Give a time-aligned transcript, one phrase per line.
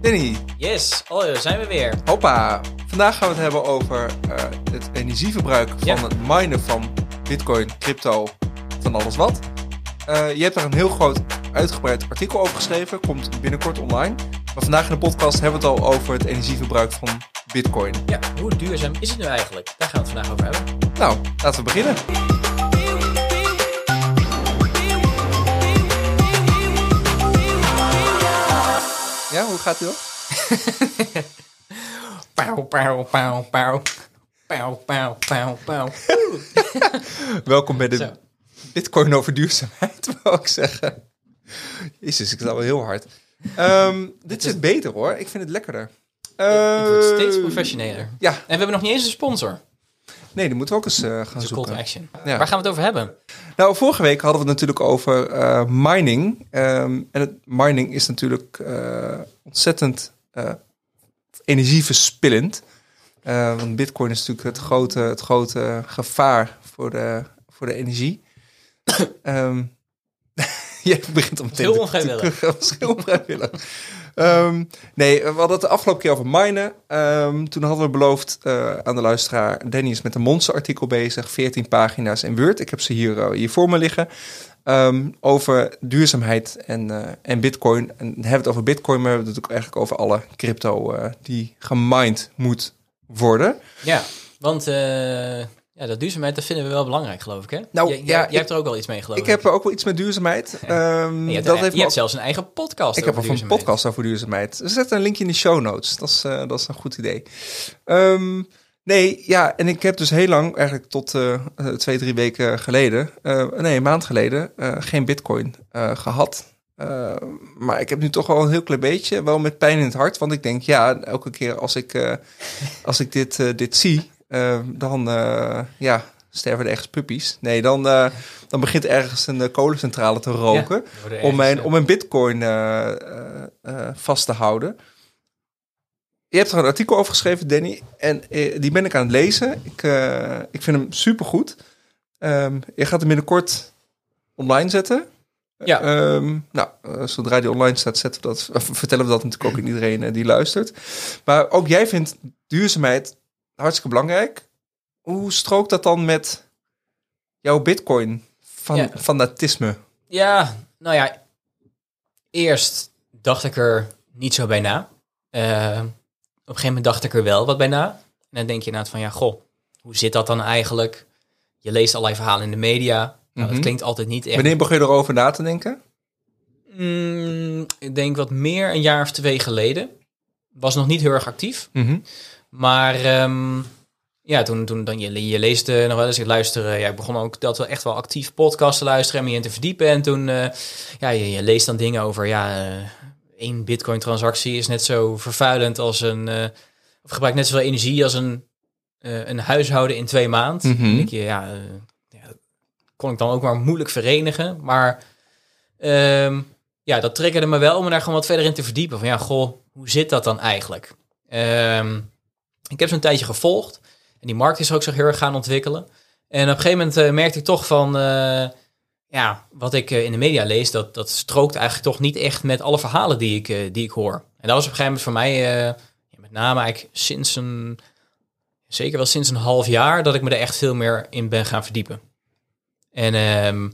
[0.00, 1.94] Danny, Yes, oh, daar zijn we weer.
[2.04, 2.60] hoppa.
[2.86, 5.96] Vandaag gaan we het hebben over eh, het energieverbruik Ja.
[5.96, 6.90] van het minen van
[7.28, 8.26] bitcoin, crypto,
[8.80, 9.38] van alles wat.
[10.06, 11.20] Eh, je hebt daar een heel groot
[11.52, 14.14] uitgebreid artikel over geschreven, komt binnenkort online.
[14.54, 17.08] Maar vandaag in de podcast hebben we het al over het energieverbruik van
[17.52, 17.94] bitcoin.
[18.06, 19.74] Ja, hoe duurzaam is het nu eigenlijk?
[19.78, 20.88] Daar gaan we het vandaag over hebben.
[20.98, 21.94] Nou, laten we beginnen.
[29.30, 29.98] Ja, hoe gaat het?
[32.34, 33.82] Pauw, pauw, pauw, pauw.
[34.46, 35.88] Pauw, pauw, pauw, pauw.
[37.44, 38.12] Welkom bij de Zo.
[38.72, 41.02] Bitcoin over duurzaamheid, wou ik zeggen.
[41.98, 43.06] Jezus, ik sta wel heel hard.
[43.56, 45.90] Ehm, dit zit beter hoor, ik vind het lekkerder.
[46.36, 48.08] Het wordt steeds Eh, professioneler.
[48.18, 49.60] Ja, En we hebben nog niet eens een sponsor.
[50.32, 51.76] Nee, die moeten we ook eens eh, gaan een call to zoeken.
[51.76, 52.08] action.
[52.24, 52.38] Ja.
[52.38, 53.14] Waar gaan we het over hebben?
[53.56, 56.46] Nou, vorige week hadden we het natuurlijk over eh, mining.
[56.50, 60.12] Ehm, en het mining is natuurlijk eh, ontzettend
[61.44, 62.62] energieverspillend.
[63.22, 68.22] Want bitcoin is natuurlijk het grote, het grote gevaar voor de, voor de energie.
[69.22, 69.62] Ehm
[70.82, 72.38] je begint om meteen Heel te- onvrijwillig.
[72.38, 73.50] te- heel onvrijwillig.
[74.14, 76.72] Ehm, nee, we hadden het de afgelopen keer over minen.
[76.86, 79.70] Ehm, toen hadden we beloofd eh, aan de luisteraar...
[79.70, 81.30] Danny is met een monsterartikel bezig.
[81.30, 82.60] 14 pagina's in Word.
[82.60, 84.08] Ik heb ze hier, eh, hier voor me liggen.
[84.64, 87.92] Ehm, over duurzaamheid en, eh, en bitcoin.
[87.96, 89.00] En dan hebben we het over bitcoin...
[89.00, 90.96] maar we hebben het ook eigenlijk over alle crypto...
[91.22, 92.74] die gemined moet
[93.06, 93.56] worden.
[93.82, 94.02] Ja,
[94.38, 94.64] want
[95.80, 97.50] ja, dat duurzaamheid dat vinden we wel belangrijk, geloof ik.
[97.50, 97.60] Hè?
[97.72, 99.30] Nou, jij, ja, jij, ik- hebt er ook wel iets mee, geloof Ik ik.
[99.30, 100.58] heb ook wel iets met duurzaamheid.
[100.66, 103.22] Ehm, je hebt, dat je heeft me hebt zelfs een eigen podcast Ik heb al
[103.22, 104.60] van een podcast over duurzaamheid.
[104.64, 105.96] Zetten een linkje in de show notes.
[105.96, 107.22] Dat is, eh, dat is een goed idee.
[107.84, 108.42] Ehm,
[108.84, 112.58] nee, ja, en ik heb dus heel lang, eigenlijk tot eh, eh, twee, drie weken
[112.58, 113.10] geleden,
[113.56, 116.44] nee, een maand geleden, geen bitcoin eh, gehad.
[116.76, 117.14] Eh,
[117.58, 119.94] maar ik heb nu toch wel een heel klein beetje, wel met pijn in het
[119.94, 120.18] hart.
[120.18, 122.18] Want ik denk, ja, elke keer als ik,
[122.84, 124.10] als ik dit, dit zie,
[124.66, 127.38] dan eh, ja, sterven er ergens puppies.
[127.40, 128.10] Nee, dan, eh,
[128.48, 132.42] dan begint ergens een eh, kolencentrale te roken Ja, om mijn, om mijn bitcoin
[133.94, 134.78] vast te houden.
[136.28, 138.22] Je hebt er een artikel over geschreven, Danny, en
[138.58, 139.62] die ben ik aan het lezen.
[139.64, 139.82] Ik,
[140.50, 141.56] ik vind hem supergoed.
[142.18, 143.72] Ehm je gaat hem binnenkort
[144.34, 145.04] online zetten.
[145.56, 145.80] Ja.
[145.80, 146.68] Ehm, nou,
[147.04, 148.50] zodra die online staat, zetten we dat,
[148.82, 150.72] vertellen we dat natuurlijk ook aan iedereen die luistert.
[151.24, 153.16] Maar ook jij vindt duurzaamheid
[153.60, 154.48] hartstikke belangrijk.
[155.00, 156.44] Hoe strookt dat dan met
[157.40, 158.88] jouw bitcoin van Ja.
[158.98, 159.76] fanatisme?
[160.08, 161.22] Ja, nou ja,
[162.30, 164.88] eerst dacht ik er niet zo bij na.
[165.30, 165.48] Eh, op
[166.44, 167.88] een gegeven moment dacht ik er wel wat bij na.
[168.20, 169.40] En dan denk je inderdaad van, ja, goh,
[169.80, 171.06] hoe zit dat dan eigenlijk?
[171.58, 172.98] Je leest allerlei verhalen in de media.
[173.34, 173.48] Nou, Mhm.
[173.54, 174.34] dat klinkt altijd niet echt...
[174.34, 175.82] Wanneer begon je erover na te denken?
[176.72, 179.90] Mm, ik denk wat meer een jaar of twee geleden.
[180.52, 181.68] Was nog niet heel erg actief.
[182.50, 183.58] Maar ehm,
[184.22, 186.88] ja, toen, toen dan, je, je leest eh, nog wel eens, ik luister, eh, ja,
[186.88, 189.50] ik begon ook dat wel echt wel actief podcast te luisteren en me in te
[189.50, 189.88] verdiepen.
[189.88, 190.48] En toen, eh,
[190.98, 192.68] ja, je, je leest dan dingen over, ja,
[193.36, 196.28] één bitcoin transactie is net zo vervuilend als een,
[197.02, 198.44] of gebruikt net zoveel energie als een,
[199.00, 200.70] een huishouden in twee maanden.
[200.70, 200.96] Mhm.
[200.96, 201.48] Denk je, ja,
[202.08, 202.38] ja, dat
[202.96, 204.58] kon ik dan ook maar moeilijk verenigen.
[204.60, 205.02] Maar
[205.78, 206.40] ehm,
[206.82, 208.98] ja, dat triggerde me wel om me daar gewoon wat verder in te verdiepen.
[208.98, 210.94] Van ja, goh, hoe zit dat dan eigenlijk?
[211.28, 212.00] Ehm,
[212.72, 213.80] ik heb zo'n tijdje gevolgd.
[214.20, 215.88] En die markt is ook zo heel erg gaan ontwikkelen.
[216.28, 217.96] En op een gegeven moment eh, merkte ik toch van...
[217.96, 218.48] eh,
[219.08, 222.42] ja, wat ik eh, in de media lees, dat, dat strookt eigenlijk toch niet echt
[222.42, 224.12] met alle verhalen die ik, die ik hoor.
[224.12, 225.34] En dat was op een gegeven moment voor mij,
[226.08, 227.78] ja, met name eigenlijk sinds een...
[228.66, 231.46] Zeker wel sinds een half jaar, dat ik me er echt veel meer in ben
[231.46, 232.00] gaan verdiepen.
[232.92, 233.68] En ehm,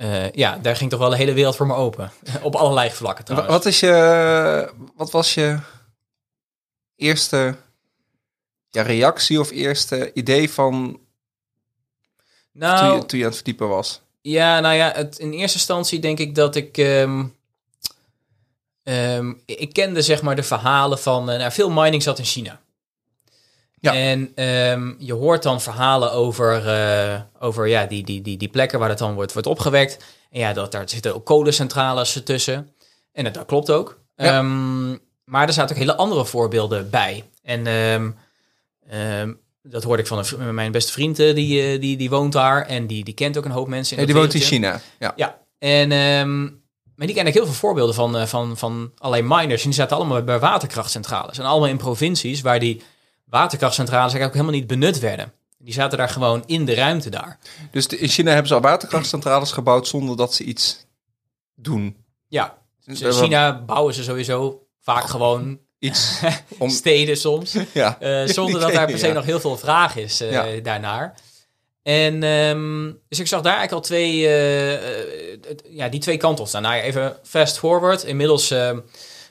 [0.00, 2.12] eh, ja, daar ging toch wel de hele wereld voor me open.
[2.42, 3.52] Op allerlei vlakken trouwens.
[3.52, 5.58] Wat, is je, wat was je
[6.96, 7.56] eerste
[8.70, 11.00] ja, reactie of eerste idee van
[12.52, 14.00] toen, nou, je, toen je aan het verdiepen was?
[14.20, 16.78] Ja, nou ja, het, in eerste instantie denk ik dat ik.
[16.78, 17.24] ehm,
[18.82, 21.30] ehm, ik kende zeg maar de verhalen van.
[21.30, 22.60] eh, nou, veel mining zat in China.
[23.80, 23.94] Ja.
[23.94, 28.78] En ehm, je hoort dan verhalen over, eh, over ja, die, die, die, die plekken
[28.78, 30.04] waar het dan wordt, wordt opgewekt.
[30.30, 32.74] En ja, dat, daar zitten ook kolencentrales tussen.
[33.12, 34.00] En dat, dat klopt ook.
[34.16, 34.42] Ja.
[35.24, 37.24] Maar er zaten ook hele andere voorbeelden bij.
[37.42, 37.66] En
[38.90, 39.32] ehm,
[39.62, 42.32] dat hoorde ik van een v- mijn beste vriend, eh, die, eh, die, die woont
[42.32, 42.66] daar.
[42.66, 44.40] En die, die kent ook een hoop mensen in Nee, die woont in.
[44.40, 44.80] China.
[44.98, 45.12] Ja.
[45.16, 46.42] Ja, en ehm,
[46.96, 49.62] maar die ken ik heel veel voorbeelden van, eh, van, van allerlei miners.
[49.62, 51.38] En die zaten allemaal bij waterkrachtcentrales.
[51.38, 52.82] En allemaal in provincies waar die
[53.24, 55.32] waterkrachtcentrales eigenlijk ook helemaal niet benut werden.
[55.58, 57.38] Die zaten daar gewoon in de ruimte daar.
[57.70, 60.86] Dus de- in China hebben ze al waterkrachtcentrales gebouwd zonder dat ze iets
[61.54, 61.96] doen.
[62.28, 66.20] Ja, Dus in China bouwen ze sowieso Vaak gewoon Iets
[66.58, 66.70] om...
[66.70, 67.54] steden soms.
[67.72, 68.00] Ja.
[68.00, 69.12] Eh, zonder dat daar per se Ja.
[69.12, 70.46] nog heel veel vraag is Ja.
[70.62, 71.14] daarnaar.
[71.82, 76.62] En ehm, dus ik zag daar eigenlijk al twee, het- ja, die twee kanten staan.
[76.62, 78.04] Nou ja, even fast forward.
[78.04, 78.46] Inmiddels,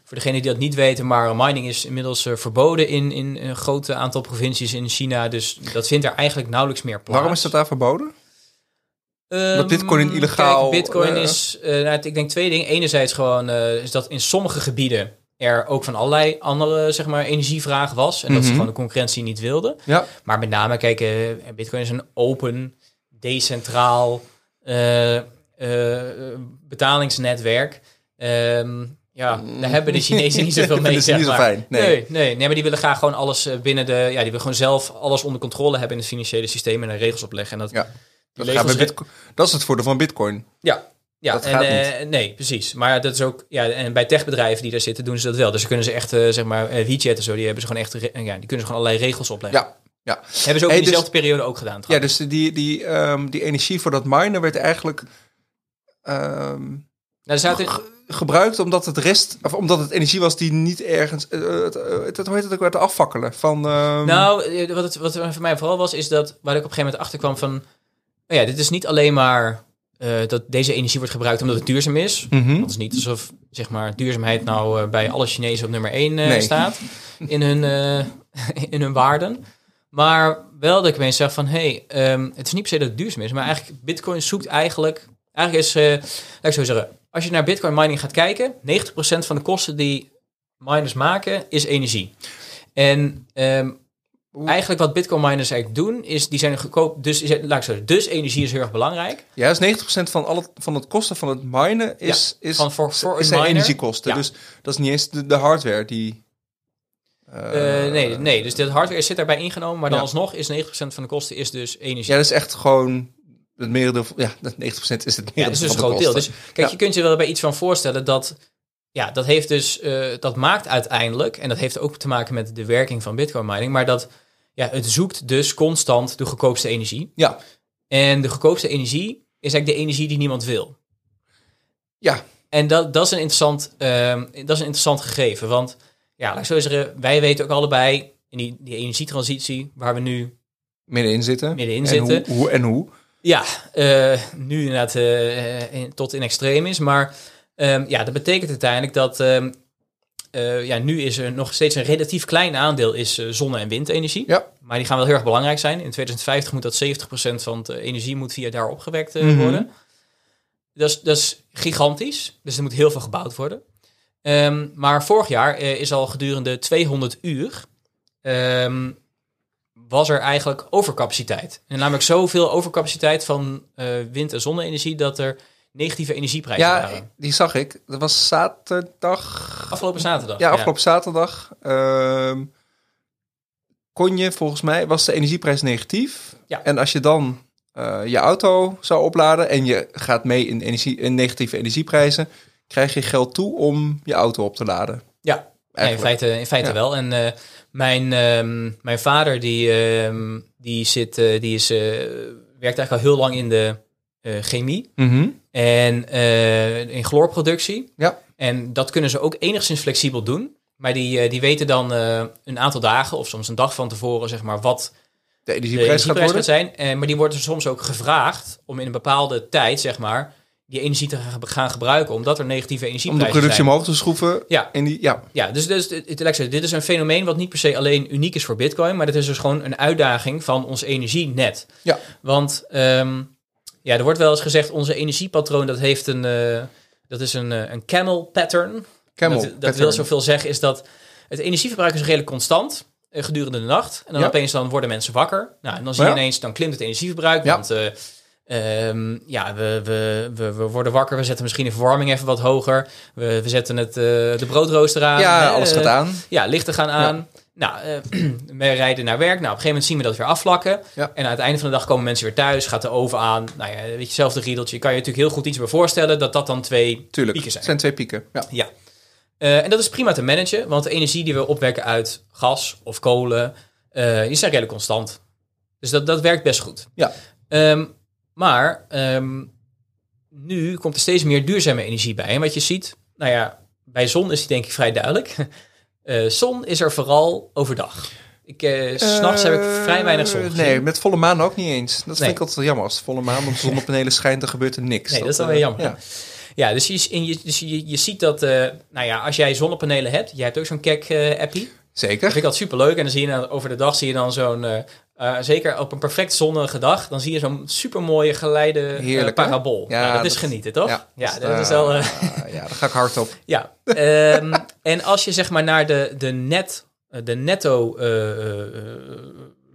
[0.03, 3.91] voor degenen die dat niet weten, maar mining is inmiddels verboden in, in een groot
[3.91, 5.27] aantal provincies in China.
[5.27, 7.11] Dus dat vindt er eigenlijk nauwelijks meer plaats.
[7.19, 8.11] Waarom is dat daar verboden?
[9.27, 12.65] Ehm, Bitcoin illegaal, Kijk, Bitcoin is, nou, ik denk twee dingen.
[12.67, 13.49] Enerzijds gewoon
[13.83, 18.23] is dat in sommige gebieden er ook van allerlei andere zeg maar, energievraag was.
[18.23, 18.51] En dat ze Mhm.
[18.59, 19.75] gewoon de concurrentie niet wilden.
[19.85, 20.05] Ja.
[20.23, 21.09] Maar met name, kijk, eh,
[21.55, 22.75] Bitcoin is een open,
[23.09, 24.21] decentraal
[24.63, 25.23] eh, eh,
[26.67, 27.81] betalingsnetwerk.
[28.17, 31.01] Ehm, ja, daar hebben de Chinezen niet zoveel mee.
[31.01, 31.39] Zeg niet zo maar.
[31.39, 31.81] fijn, nee.
[31.81, 33.93] Nee, nee, nee, maar die willen graag gewoon alles binnen de.
[33.93, 37.23] Ja, die willen gewoon zelf alles onder controle hebben in het financiële systeem en regels
[37.23, 37.53] opleggen.
[37.53, 37.87] En dat, Ja.
[38.33, 40.45] Dat, gaat bij Bitcoin, dat is het voordeel van Bitcoin.
[40.61, 40.87] ja,
[41.19, 42.73] ja Dat en, gaat eh, nee, precies.
[42.73, 45.51] Maar dat is ook, ja, en bij techbedrijven die daar zitten, doen ze dat wel.
[45.51, 47.67] Dus dan kunnen ze echt, eh, zeg maar, eh, WeChat en zo, die hebben ze
[47.67, 49.59] gewoon echt, ja, die kunnen ze gewoon allerlei regels opleggen.
[49.61, 49.77] Ja.
[50.03, 51.81] Ja, Hebben ze ook Hey, in dus- diezelfde periode ook gedaan.
[51.87, 55.03] ja dus die, die, ehm, die energie voor dat minen werd eigenlijk
[56.01, 56.67] ehm,
[57.23, 61.27] nou, zaten, ge- gebruikt omdat het rest, of omdat het energie was die niet ergens,
[61.27, 61.73] eh, het,
[62.17, 63.65] het, hoe heet het ook, werd afvakkelen van.
[63.65, 66.69] ehm, nou, wat het, wat er voor mij vooral was, is dat, waar ik op
[66.69, 67.55] een gegeven moment achter kwam van,
[68.27, 69.63] oh ja, dit is niet alleen maar
[69.99, 72.27] eh, dat deze energie wordt gebruikt omdat het duurzaam is.
[72.29, 72.61] mhm.
[72.61, 76.13] Het is niet alsof, zeg maar, duurzaamheid nou eh, bij alle Chinezen op nummer 1
[76.13, 76.41] Nee.
[76.41, 76.79] staat
[77.27, 78.05] in hun, eh,
[78.69, 79.45] in hun waarden.
[79.89, 82.77] Maar wel dat ik opeens zeg van, hé, hey, ehm, het is niet per se
[82.77, 86.03] dat het duurzaam is, maar eigenlijk, Bitcoin zoekt eigenlijk, eigenlijk is, eh, laat
[86.41, 90.11] ik zo zeggen, als je naar Bitcoin mining gaat kijken, 90% van de kosten die
[90.57, 92.13] miners maken, is energie.
[92.73, 93.69] En ehm,
[94.45, 97.85] Eigenlijk wat Bitcoin miners eigenlijk doen, is die zijn goedkoop, dus, is- laat ik zeggen,
[97.85, 99.25] dus energie is heel erg belangrijk.
[99.33, 102.71] Ja, dus 90% van, al het, van het kosten van het minen is, is, van
[102.71, 103.55] voor- voor zijn miner.
[103.55, 104.11] energiekosten.
[104.11, 104.17] Ja.
[104.17, 104.31] Dus
[104.61, 106.23] dat is niet eens de, de hardware die.
[107.25, 110.03] eh, Eh, nee, nee, dus de hardware zit daarbij ingenomen, maar dan Ja.
[110.05, 112.11] alsnog is 90% van de kosten is dus energie.
[112.11, 113.11] Ja, dat is echt gewoon
[113.55, 114.05] het merendeel.
[114.15, 116.13] Ja, dat 90% is het Ja, merendeel dat is dus een groot deel.
[116.13, 118.35] Dus kijk, je kunt je wel bij iets van voorstellen dat,
[118.91, 122.55] ja, dat heeft dus, eh, dat maakt uiteindelijk, en dat heeft ook te maken met
[122.55, 124.09] de werking van Bitcoin mining, maar dat,
[124.53, 127.11] ja, het zoekt dus constant de goedkoopste energie.
[127.15, 127.37] Ja,
[127.87, 129.09] En de goedkoopste energie
[129.39, 130.77] is eigenlijk de energie die niemand wil.
[131.97, 135.77] ja, En dat, dat, is een interessant, ehm, dat is een interessant gegeven, want,
[136.15, 139.99] ja, laat ik zo zeggen, wij weten ook allebei in die, die energietransitie waar we
[139.99, 140.37] nu
[140.83, 141.55] middenin zitten.
[141.55, 142.23] Middenin en zitten.
[142.27, 142.87] Hoe, hoe en hoe.
[143.21, 143.43] Ja,
[143.73, 146.79] eh, nu inderdaad eh, in- tot in extreem is.
[146.79, 147.15] Maar
[147.59, 149.19] ehm, ja, dat betekent uiteindelijk dat...
[149.19, 149.51] ehm,
[150.31, 153.67] eh, ja, nu is er nog steeds een relatief klein aandeel is eh, zonne- en
[153.67, 154.23] windenergie.
[154.27, 154.45] Ja.
[154.61, 155.81] Maar die gaan wel heel erg belangrijk zijn.
[155.81, 159.37] In 2050 moet dat 70% van de energie moet via daar opgewekt eh, Mhm.
[159.37, 159.69] worden.
[160.73, 162.39] Dat is, dat is gigantisch.
[162.43, 163.61] Dus er moet heel veel gebouwd worden.
[164.21, 167.63] Ehm, maar vorig jaar is al gedurende 200 uur...
[169.87, 171.61] was er eigenlijk overcapaciteit.
[171.67, 173.63] En namelijk zoveel overcapaciteit van
[174.11, 174.95] wind- en zonne-energie...
[174.95, 175.37] dat er
[175.71, 177.11] negatieve energieprijzen Ja, waren.
[177.17, 177.79] die zag ik.
[177.85, 179.67] Dat was zaterdag.
[179.69, 180.39] Afgelopen zaterdag.
[180.39, 181.51] Ja, afgelopen zaterdag.
[181.61, 182.43] ehm,
[183.93, 186.35] kon je volgens mij, was de energieprijs negatief.
[186.47, 186.63] Ja.
[186.63, 190.97] En als je dan eh, je auto zou opladen en je gaat mee in, energie,
[190.97, 192.27] in negatieve energieprijzen,
[192.67, 195.01] krijg je geld toe om je auto op te laden.
[195.21, 196.73] Ja, nee, in feite, in feite Ja.
[196.73, 196.95] wel.
[196.95, 197.31] En eh,
[197.71, 203.17] mijn, ehm, mijn vader, die, ehm, die, zit, eh, die is, werkt eigenlijk al heel
[203.17, 203.75] lang in de
[204.21, 205.27] eh, chemie Mhm.
[205.51, 207.93] en eh, in chloorproductie.
[207.97, 208.17] Ja.
[208.35, 210.55] En dat kunnen ze ook enigszins flexibel doen.
[210.75, 214.29] Maar die, eh, die weten dan een aantal dagen of soms een dag van tevoren,
[214.29, 216.75] zeg maar, wat De de energieprijs gaat energieprijs gaat worden.
[216.77, 216.97] zijn.
[216.97, 220.33] Maar die wordt er soms ook gevraagd om in een bepaalde tijd, zeg maar,
[220.65, 223.67] die energie te gaan- gebruiken, omdat er negatieve Om de energieprijzen productie zijn.
[223.67, 224.43] omhoog te schroeven.
[224.47, 224.69] Ja.
[224.71, 225.23] In die, ja.
[225.31, 228.45] Ja, dus, dus het- dit is een fenomeen wat niet per se alleen uniek is
[228.45, 231.65] voor Bitcoin, maar dat is dus gewoon een uitdaging van ons energienet.
[231.81, 231.99] Ja.
[232.21, 233.21] Want ehm,
[233.89, 236.61] ja, er wordt wel eens gezegd, onze energiepatroon dat heeft een, eh,
[237.07, 238.85] dat is een, eh, een camel pattern.
[239.15, 239.45] Camel.
[239.59, 240.87] dat, wil zoveel zeggen, is dat
[241.27, 244.03] het energieverbruik is redelijk constant eh, gedurende de nacht.
[244.07, 244.27] En dan Ja.
[244.27, 245.55] opeens dan worden mensen wakker.
[245.61, 246.09] Nou, en dan zie Ja.
[246.09, 247.43] je ineens, dan klimt het energieverbruik.
[247.43, 247.53] Ja.
[247.53, 251.17] Want eh, ehm, ja, we, we, we, we worden wakker.
[251.17, 252.87] We zetten misschien de verwarming even wat hoger.
[253.13, 255.19] We, we zetten het, de broodrooster aan.
[255.19, 256.15] Ja, alles gaat aan.
[256.27, 257.27] Ja, lichten gaan aan.
[257.59, 257.97] Nou, eh,
[258.57, 259.39] we rijden naar werk.
[259.39, 260.81] Nou, op een gegeven moment zien we dat weer afvlakken.
[260.95, 261.11] Ja.
[261.13, 262.67] En aan het einde van de dag komen mensen weer thuis.
[262.67, 263.45] Gaat de oven aan.
[263.57, 264.75] Nou ja, weet je, hetzelfde riedeltje.
[264.75, 267.33] Je kan je natuurlijk heel goed iets bij voorstellen dat dat dan twee Tuurlijk.
[267.33, 267.63] pieken zijn.
[267.63, 268.23] zijn twee pieken.
[268.33, 268.43] Ja.
[268.49, 268.69] Ja.
[269.37, 272.77] Eh, en dat is prima te managen, want de energie die we opwekken uit gas
[272.83, 273.53] of kolen,
[273.89, 275.21] eh die zijn redelijk constant.
[275.79, 276.87] Dus dat, dat werkt best goed.
[276.95, 277.13] Ja.
[277.47, 277.85] Ehm,
[278.33, 279.43] maar ehm,
[280.29, 282.25] nu komt er steeds meer duurzame energie bij.
[282.25, 285.35] En wat je ziet, nou ja, bij zon is die denk ik vrij duidelijk.
[286.03, 288.09] Eh, zon is er vooral overdag.
[288.45, 290.57] Ik, eh, s'nachts heb ik vrij weinig zon gezien.
[290.57, 291.97] Nee, met volle maan ook niet eens.
[291.97, 292.15] Dat Nee.
[292.15, 292.83] vind ik altijd jammer.
[292.83, 295.11] Als de volle maan op zonnepanelen schijnt, dan gebeurt er niks.
[295.11, 295.81] Nee, dat is dan eh, weer jammer.
[295.81, 295.97] Ja.
[296.55, 299.53] Ja, dus, je, en je, dus je, je ziet dat, eh, nou ja, als jij
[299.53, 301.63] zonnepanelen hebt, jij hebt ook zo'n Kek-appie.
[301.63, 302.19] Dat Zeker.
[302.19, 302.95] vind ik altijd superleuk.
[302.97, 304.79] En dan zie je dan, over de dag zie je dan zo'n, eh,
[305.19, 309.35] eh, zeker op een perfect zonnige dag, dan zie je zo'n supermooie geleide eh, Heerlijk,
[309.35, 309.85] parabool.
[309.87, 310.87] Ja, Ja, dat, is genieten, toch?
[310.87, 311.93] Ja, Ja, dat, dat is wel...
[311.93, 312.05] eh,
[312.53, 313.29] ja, daar ga ik hard op.
[313.45, 316.85] Ja, ehm, en als je zeg maar naar de, de, net,
[317.23, 317.95] de netto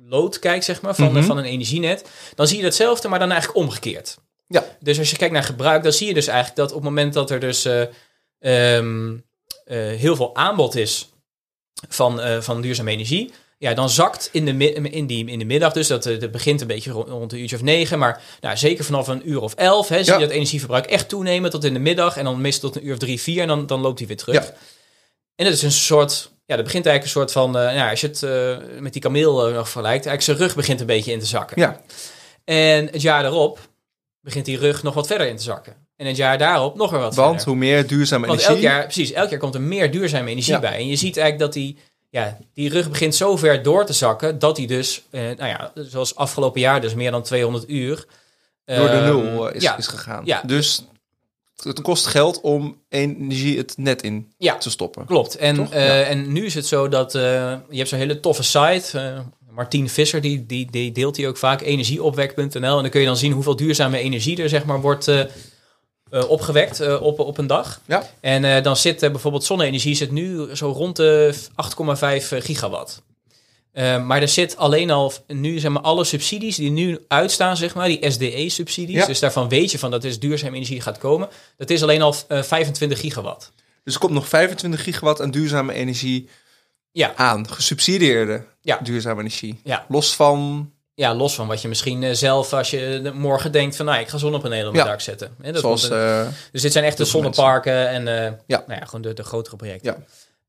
[0.08, 1.22] load kijkt, zeg maar, van, Mhm.
[1.22, 4.18] van een energienet, dan zie je hetzelfde, maar dan eigenlijk omgekeerd.
[4.46, 4.64] Ja.
[4.80, 7.12] Dus als je kijkt naar gebruik, dan zie je dus eigenlijk dat op het moment
[7.14, 7.82] dat er dus eh,
[8.76, 9.12] ehm,
[9.64, 11.12] eh, heel veel aanbod is
[11.88, 15.86] van, van duurzame energie, ja, dan zakt in de, in die, in de middag, dus
[15.86, 18.84] dat, eh, dat begint een beetje rond, rond een uurtje of negen, maar nou, zeker
[18.84, 20.18] vanaf een uur of elf hè, zie Ja.
[20.18, 22.92] je dat energieverbruik echt toenemen tot in de middag en dan meestal tot een uur
[22.92, 24.34] of drie, vier en dan, dan loopt hij weer terug.
[24.34, 24.54] Ja.
[25.36, 28.00] En dat is een soort, ja, dat begint eigenlijk een soort van, eh, nou, als
[28.00, 31.18] je het eh, met die kameel nog vergelijkt, eigenlijk zijn rug begint een beetje in
[31.20, 31.60] te zakken.
[31.60, 31.80] Ja,
[32.44, 33.58] En het jaar daarop
[34.20, 35.74] begint die rug nog wat verder in te zakken.
[35.96, 37.48] En het jaar daarop nog weer wat want verder.
[37.48, 38.62] hoe meer duurzame Want energie...
[38.68, 40.60] elk jaar, precies, elk jaar komt er meer duurzame energie Ja.
[40.60, 40.76] bij.
[40.76, 41.78] En je ziet eigenlijk dat die,
[42.14, 45.72] ja, die rug begint zo ver door te zakken, dat die dus, eh, nou ja,
[45.74, 48.06] zoals afgelopen jaar dus meer dan 200 uur.
[48.64, 50.22] door de ehm, nul eh, is, ja, is gegaan.
[50.24, 50.42] Ja.
[50.46, 50.84] Dus
[51.62, 54.56] het kost geld om energie het net in Ja.
[54.58, 55.06] te stoppen.
[55.06, 55.36] Klopt.
[55.36, 56.02] En, eh, Ja.
[56.02, 57.22] en nu is het zo dat eh,
[57.70, 59.22] je hebt zo'n hele toffe site.
[59.50, 62.76] Martien Visser, die, die, die deelt die ook vaak, energieopwek.nl.
[62.76, 65.10] En dan kun je dan zien hoeveel duurzame energie er zeg maar wordt
[66.14, 67.80] eh, opgewekt eh, op, op een dag.
[67.86, 68.10] Ja.
[68.20, 71.34] En eh, dan zit bijvoorbeeld zonne-energie zit nu zo rond de
[72.32, 73.02] 8,5 gigawatt.
[74.04, 77.88] Maar er zit alleen al nu zeg maar alle subsidies die nu uitstaan, zeg maar,
[77.88, 78.94] die SDE-subsidies.
[78.96, 79.06] Ja.
[79.06, 81.28] Dus daarvan weet je van dat is duurzame energie gaat komen.
[81.56, 83.52] Dat is alleen al eh, 25 gigawatt.
[83.84, 86.28] Dus er komt nog 25 gigawatt aan duurzame energie
[86.92, 87.12] Ja.
[87.16, 87.48] aan.
[87.50, 88.78] Gesubsidieerde Ja.
[88.82, 89.60] duurzame energie.
[89.64, 89.84] Ja.
[89.88, 93.76] Los van, Ja, los van wat je misschien eh, zelf, als je de- morgen denkt
[93.76, 94.90] van, nou, ik ga zonnepanelen op mijn Ja.
[94.90, 95.34] dak zetten.
[95.42, 95.82] Hè, dat zoals...
[95.90, 98.64] een- eh, dus dit zijn echt de zonneparken en eh, Ja.
[98.66, 100.04] nou ja, gewoon de, de grotere projecten.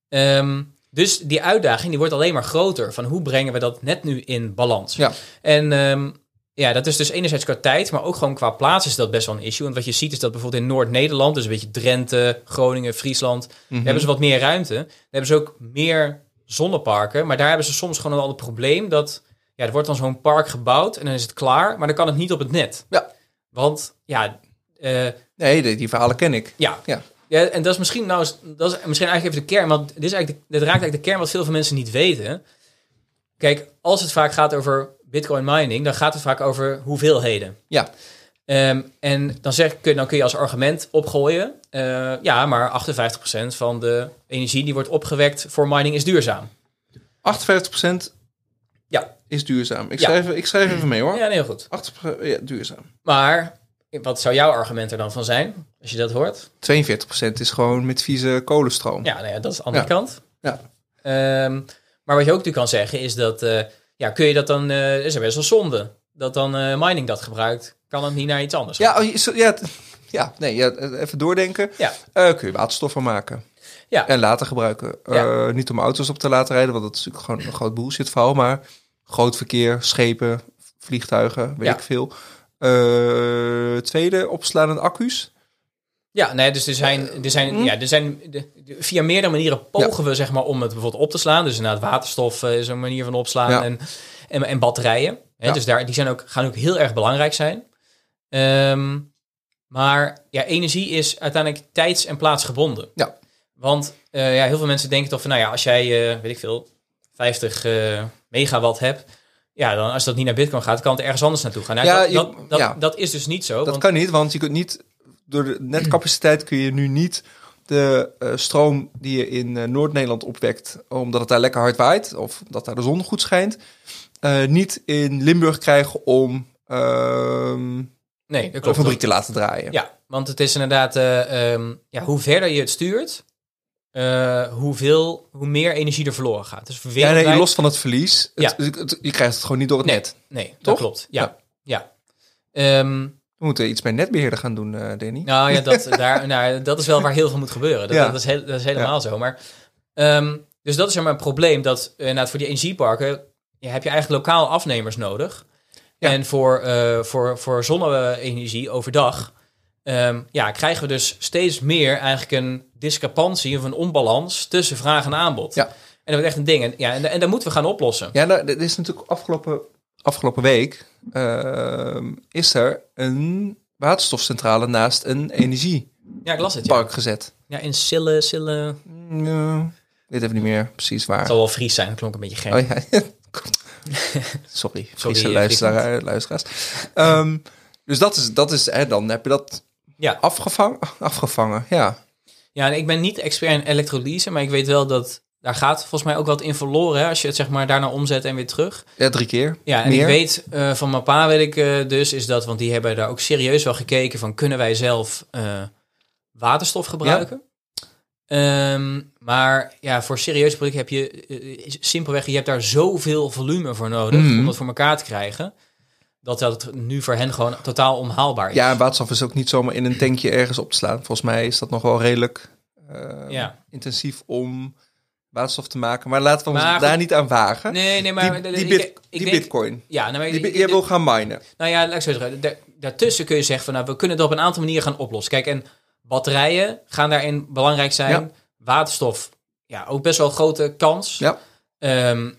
[0.10, 0.38] Ja.
[0.38, 2.94] Ehm, dus die uitdaging die wordt alleen maar groter.
[2.94, 4.96] Van hoe brengen we dat net nu in balans?
[4.96, 5.12] Ja.
[5.42, 6.10] En ehm,
[6.54, 9.26] ja, dat is dus enerzijds qua tijd, maar ook gewoon qua plaats is dat best
[9.26, 9.64] wel een issue.
[9.64, 13.48] Want wat je ziet is dat bijvoorbeeld in Noord-Nederland, dus een beetje Drenthe, Groningen, Friesland,
[13.68, 13.84] mhm.
[13.84, 14.88] hebben ze wat meer ruimte.
[15.12, 17.28] Hebben ze ook meer zonneparken.
[17.28, 19.22] Maar daar hebben ze soms gewoon al het probleem dat...
[19.56, 21.78] Ja, er wordt dan zo'n park gebouwd en dan is het klaar.
[21.78, 22.86] Maar dan kan het niet op het net.
[22.90, 23.12] Ja.
[23.50, 24.40] Want ja,
[24.80, 26.54] eh, Nee, die, die verhalen ken ik.
[26.58, 26.80] ja.
[26.86, 27.02] Ja.
[27.28, 30.04] Ja, en dat is misschien nou, dat is misschien eigenlijk even de kern, want dit,
[30.04, 32.44] is eigenlijk de, dit raakt eigenlijk de kern wat veel van mensen niet weten.
[33.38, 37.58] Kijk, als het vaak gaat over Bitcoin mining, dan gaat het vaak over hoeveelheden.
[37.68, 37.90] Ja.
[38.46, 43.56] Ehm, en dan, zeg, kun, dan kun je als argument opgooien, eh, ja, maar 58%
[43.56, 46.50] van de energie die wordt opgewekt voor mining is duurzaam.
[47.22, 48.14] 58%
[48.88, 49.16] Ja.
[49.28, 49.86] is duurzaam.
[49.92, 50.06] Ik, Ja.
[50.06, 51.16] schrijf, ik schrijf even mee hoor.
[51.18, 51.68] Ja, heel goed.
[51.70, 52.92] 80% ja, duurzaam.
[53.02, 53.58] Maar
[54.02, 56.50] wat zou jouw argument er dan van zijn, als je dat hoort?
[56.60, 59.06] 42% is gewoon met vieze kolenstroom.
[59.06, 59.90] Ja, nou ja dat is de andere Ja.
[59.90, 60.22] kant.
[60.42, 60.60] Ja.
[61.02, 61.54] Ehm,
[62.04, 63.62] maar wat je ook natuurlijk kan zeggen is dat, eh,
[63.96, 67.08] ja, kun je dat dan, eh is er best wel zonde dat dan eh, mining
[67.08, 67.76] dat gebruikt.
[67.88, 68.78] Kan het niet naar iets anders?
[68.78, 69.56] Ja, oh, ja,
[70.18, 71.72] ja, nee, ja, even doordenken.
[71.78, 71.94] Ja.
[72.34, 73.44] Kun je waterstof van maken.
[73.90, 74.08] Ja.
[74.08, 74.96] En later gebruiken.
[75.04, 77.74] Eh, niet om auto's op te laten rijden, want dat is natuurlijk gewoon een groot
[77.74, 78.34] bullshit verhaal.
[78.34, 78.68] Maar
[79.04, 80.42] groot verkeer, schepen,
[80.80, 81.74] vliegtuigen, weet Ja.
[81.74, 82.12] ik veel.
[82.58, 85.34] Eh, tweede, opslaande accu's.
[86.12, 87.64] Ja, nee, dus er zijn, er zijn, hm?
[87.64, 91.04] ja, er zijn de- de- via meerdere manieren pogen we zeg maar om het bijvoorbeeld
[91.04, 91.46] op te slaan.
[91.46, 93.64] Dus inderdaad waterstof eh, is een manier van opslaan Ja.
[93.64, 93.80] en,
[94.28, 95.18] en, en batterijen.
[95.38, 95.54] Hè, Ja.
[95.54, 97.64] Dus daar, die zijn ook, gaan ook heel erg belangrijk zijn.
[98.30, 99.00] Ehm,
[99.68, 102.90] maar ja, energie is uiteindelijk tijds- en plaatsgebonden.
[102.96, 103.18] Ja.
[103.56, 106.32] Want eh, ja, heel veel mensen denken toch van, nou ja, als jij, eh, weet
[106.32, 106.68] ik veel,
[107.14, 109.06] 50 eh, megawatt hebt,
[109.54, 111.76] ja, dan als dat niet naar Bitcoin gaat, kan het ergens anders naartoe gaan.
[111.76, 112.76] Nou, Ja, dat, je- dat, dat, ja.
[112.80, 113.58] dat is dus niet zo.
[113.58, 114.84] Dat want, kan niet, want je kunt niet...
[115.28, 117.24] Door de netcapaciteit kun je nu niet
[117.66, 120.78] de stroom die je in Noord-Nederland opwekt...
[120.90, 123.58] omdat het daar lekker hard waait of dat daar de zon goed schijnt...
[124.48, 127.76] niet in Limburg krijgen om ehm,
[128.28, 129.72] nee, dat een fabriek te laten draaien.
[129.72, 133.24] Ja, want het is inderdaad, eh, ehm, ja, hoe verder je het stuurt,
[133.96, 136.68] eh, hoeveel, hoe meer energie er verloren gaat.
[136.68, 138.32] Dus Ja, nee, los van het verlies.
[138.36, 138.54] Ja.
[138.58, 139.96] Het, het- je krijgt het gewoon niet door het Nee.
[139.96, 140.16] net.
[140.30, 140.78] Nee, dat Toch?
[140.78, 141.08] klopt.
[141.10, 141.22] Ja,
[141.62, 141.92] Ja.
[142.52, 142.80] ja.
[142.80, 143.02] Ehm,
[143.38, 145.22] We moeten iets bij netbeheerder gaan doen, eh Danny.
[145.26, 147.88] nou ja, dat, daar, nou, dat is wel waar heel veel moet gebeuren.
[147.88, 148.06] Dat, Ja.
[148.06, 149.18] dat, is, heel, dat is helemaal zo.
[149.18, 149.40] Maar,
[149.94, 153.08] ehm, dus dat is maar een probleem, dat eh, inderdaad voor die energieparken
[153.60, 155.46] heb je eigenlijk lokaal afnemers nodig.
[155.98, 156.10] Ja.
[156.12, 156.62] En voor,
[157.06, 159.34] voor, voor zonne-energie overdag
[159.86, 165.06] ehm, ja, krijgen we dus steeds meer eigenlijk een discrepantie of een onbalans tussen vraag
[165.06, 165.56] en aanbod.
[165.56, 165.66] Ja.
[165.68, 165.74] En
[166.04, 166.64] dat wordt echt een ding.
[166.64, 168.10] En, ja, en, en dat moeten we gaan oplossen.
[168.14, 169.60] Ja, nou, dit is natuurlijk afgelopen,
[170.02, 176.66] afgelopen week ehm, is er een waterstofcentrale naast een energiepark Ja, ik las het.
[176.66, 177.34] Ja, gezet.
[177.48, 178.76] ja in Sille, Sille.
[178.84, 179.72] Mm, Ja,
[180.08, 181.18] weet even niet meer precies waar.
[181.18, 182.54] Het zal wel Fries zijn, dat klonk een beetje gek.
[182.54, 183.02] Oh ja.
[184.48, 186.44] Sorry, Friese luisteraar, luisteraars.
[186.94, 187.38] Ehm,
[187.86, 189.64] dus dat is, dat is hè, dan heb je dat
[189.98, 190.18] Ja.
[190.22, 190.80] afgevangen.
[191.00, 192.04] afgevangen ja.
[192.52, 195.80] Ja, en ik ben niet expert in elektrolyse, maar ik weet wel dat daar gaat
[195.80, 197.02] volgens mij ook wat in verloren.
[197.02, 198.86] Hè, als je het zeg maar daarna omzet en weer terug.
[198.98, 199.58] ja, drie keer.
[199.64, 200.00] Ja, en Meer?
[200.00, 202.96] ik weet eh, van mijn pa, weet ik eh, dus, is dat, want die hebben
[202.96, 205.62] daar ook serieus wel gekeken van kunnen wij zelf eh,
[206.32, 207.42] waterstof gebruiken.
[208.26, 213.90] Ehm, maar ja, voor serieuze producten heb je simpelweg, je hebt daar zoveel volume voor
[213.90, 214.40] nodig Mhm.
[214.40, 215.54] om dat voor elkaar te krijgen.
[216.26, 218.56] Dat dat nu voor hen gewoon totaal onhaalbaar is.
[218.56, 220.96] Ja, en waterstof is ook niet zomaar in een tankje ergens op te slaan.
[220.98, 222.50] Volgens mij is dat nog wel redelijk
[222.88, 223.64] eh, Ja.
[223.70, 224.76] intensief om
[225.30, 226.10] waterstof te maken.
[226.10, 226.80] Maar laten we ons goed.
[226.80, 227.74] daar niet aan wagen.
[227.74, 229.84] Nee, nee, maar die die, bit, ik die denk- bitcoin.
[229.88, 231.42] Ja, nou, maar Die, jij wil gaan minen.
[231.58, 232.42] Nou ja, laat ik zo zeggen.
[232.42, 234.98] da- daartussen kun je zeggen van nou, we kunnen dat op een aantal manieren gaan
[234.98, 235.32] oplossen.
[235.32, 235.64] Kijk, en
[236.02, 238.12] batterijen gaan daarin belangrijk zijn.
[238.12, 238.30] Ja.
[238.58, 239.30] Waterstof,
[239.66, 241.18] ja, ook best wel een grote kans.
[241.18, 241.38] Ja.
[241.80, 242.30] Ehm,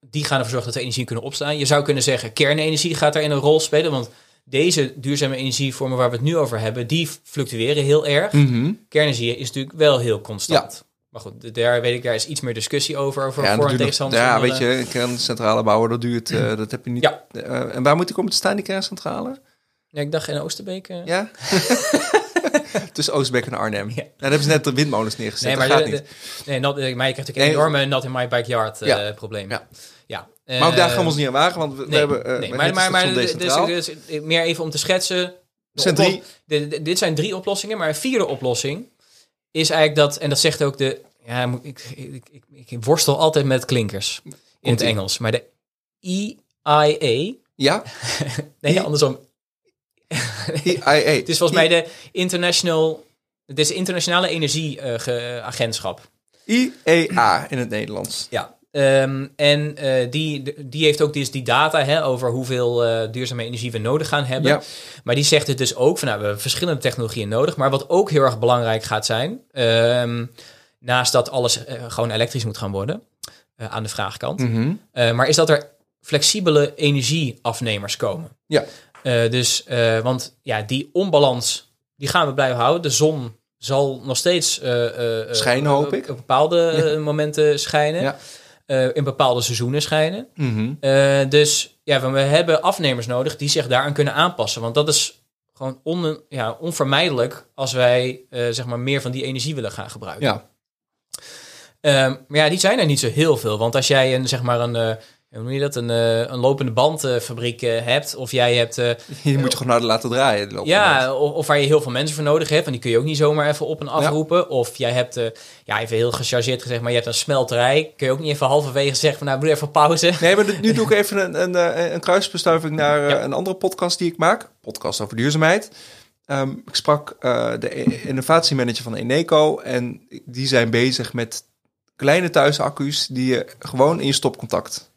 [0.00, 1.58] die gaan ervoor zorgen dat we energie kunnen opslaan.
[1.58, 3.90] Je zou kunnen zeggen, kernenergie gaat daarin een rol spelen.
[3.90, 4.10] Want
[4.44, 8.32] deze duurzame energievormen waar we het nu over hebben, die fluctueren heel erg.
[8.32, 8.72] Mhm.
[8.88, 10.84] Kernenergie is natuurlijk wel heel constant.
[11.08, 13.76] Maar goed, daar weet ik, daar is iets meer discussie over, over Ja, voor- en
[13.76, 14.22] tegenstanders.
[14.22, 17.02] ja, weet je, een kerncentrale bouwen, dat duurt, eh, dat heb je niet.
[17.02, 17.24] Ja.
[17.32, 19.40] Eh, en waar moet die komen te staan, die kerncentrale?
[19.88, 20.88] Ja, ik dacht in Oosterbeek.
[20.88, 21.30] eh, Ja?
[22.92, 23.88] Tussen Oostbeek en Arnhem.
[23.88, 23.94] Ja.
[23.96, 24.02] Ja.
[24.02, 25.58] daar hebben ze net de windmolens neergezet.
[25.58, 26.02] Nee, dat gaat de, niet.
[26.46, 29.12] nee, not, maar je krijgt natuurlijk een enorme not in my backyard eh, Ja.
[29.12, 29.50] probleem.
[29.50, 29.68] Ja.
[30.06, 30.28] ja.
[30.46, 32.24] maar ook daar Eh, gaan we ons niet aan wagen, want we, hebben...
[32.24, 33.90] eh, nee, maar, maar, maar dus, dus, dus,
[34.22, 35.34] meer even om te schetsen.
[35.72, 38.88] zijn drie- de- dit zijn drie oplossingen, maar een vierde oplossing
[39.50, 41.00] is eigenlijk dat, en dat zegt ook de.
[41.26, 44.20] Ja, ik, ik, ik, ik worstel altijd met klinkers
[44.60, 44.80] in het.
[44.82, 45.44] Engels, maar de
[46.62, 47.32] EIA.
[47.54, 47.82] Ja,
[48.60, 49.18] Nee, andersom.
[50.64, 51.10] EIA.
[51.16, 53.06] Het is volgens mij de International.
[53.46, 56.00] Het is Internationale Energieagentschap.
[56.44, 58.26] IEA in het Nederlands.
[58.30, 58.58] Ja.
[58.70, 63.44] Ehm, en eh, die, die heeft ook dus die data hè, over hoeveel eh, duurzame
[63.44, 64.50] energie we nodig gaan hebben.
[64.50, 64.60] Ja.
[65.04, 67.56] Maar die zegt het dus ook van nou, we hebben verschillende technologieën nodig.
[67.56, 70.24] Maar wat ook heel erg belangrijk gaat zijn, ehm,
[70.78, 73.02] naast dat alles eh, gewoon elektrisch moet gaan worden
[73.56, 74.74] aan de vraagkant, Mhm.
[74.92, 78.28] maar is dat er flexibele energieafnemers komen.
[78.46, 78.64] Ja.
[79.02, 82.82] Eh, dus, eh, want ja, die onbalans, die gaan we blijven houden.
[82.82, 84.86] De zon zal nog steeds eh,
[85.30, 86.08] Schijnen, hoop ik.
[86.08, 88.02] Op bepaalde momenten schijnen.
[88.02, 88.16] Ja.
[88.92, 90.28] In bepaalde seizoenen schijnen.
[90.34, 91.28] Mhm.
[91.28, 94.62] Dus ja, we hebben afnemers nodig die zich daaraan kunnen aanpassen.
[94.62, 95.22] Want dat is
[95.54, 100.26] gewoon on, ja, onvermijdelijk als wij zeg maar meer van die energie willen gaan gebruiken.
[100.26, 100.48] Ja.
[101.80, 103.58] Ehm, maar ja, die zijn er niet zo heel veel.
[103.58, 104.98] Want als jij een, zeg maar een,
[105.30, 108.90] hoe noem je dat, een, eh, een lopende bandfabriek eh, hebt, of jij hebt, eh,
[109.22, 110.64] Die moet je gewoon naar laten draaien.
[110.64, 112.98] ja, of, of waar je heel veel mensen voor nodig hebt, en die kun je
[112.98, 114.48] ook niet zomaar even op en afroepen.
[114.48, 115.14] Of jij hebt,
[115.64, 118.46] ja, even heel gechargeerd gezegd, maar je hebt een smelterij, kun je ook niet even
[118.46, 120.12] halverwege zeggen van, nou, doe even pauze.
[120.20, 123.22] Nee, maar nu doe ik even een, een, een kruisbestuiving naar Ja.
[123.22, 124.50] een andere podcast die ik maak.
[124.60, 125.70] Podcast over duurzaamheid.
[126.26, 129.58] Ehm, ik sprak eh, de innovatiemanager van Eneco.
[129.58, 131.44] En die zijn bezig met
[131.96, 134.89] kleine thuisaccu's die je gewoon in je stopcontact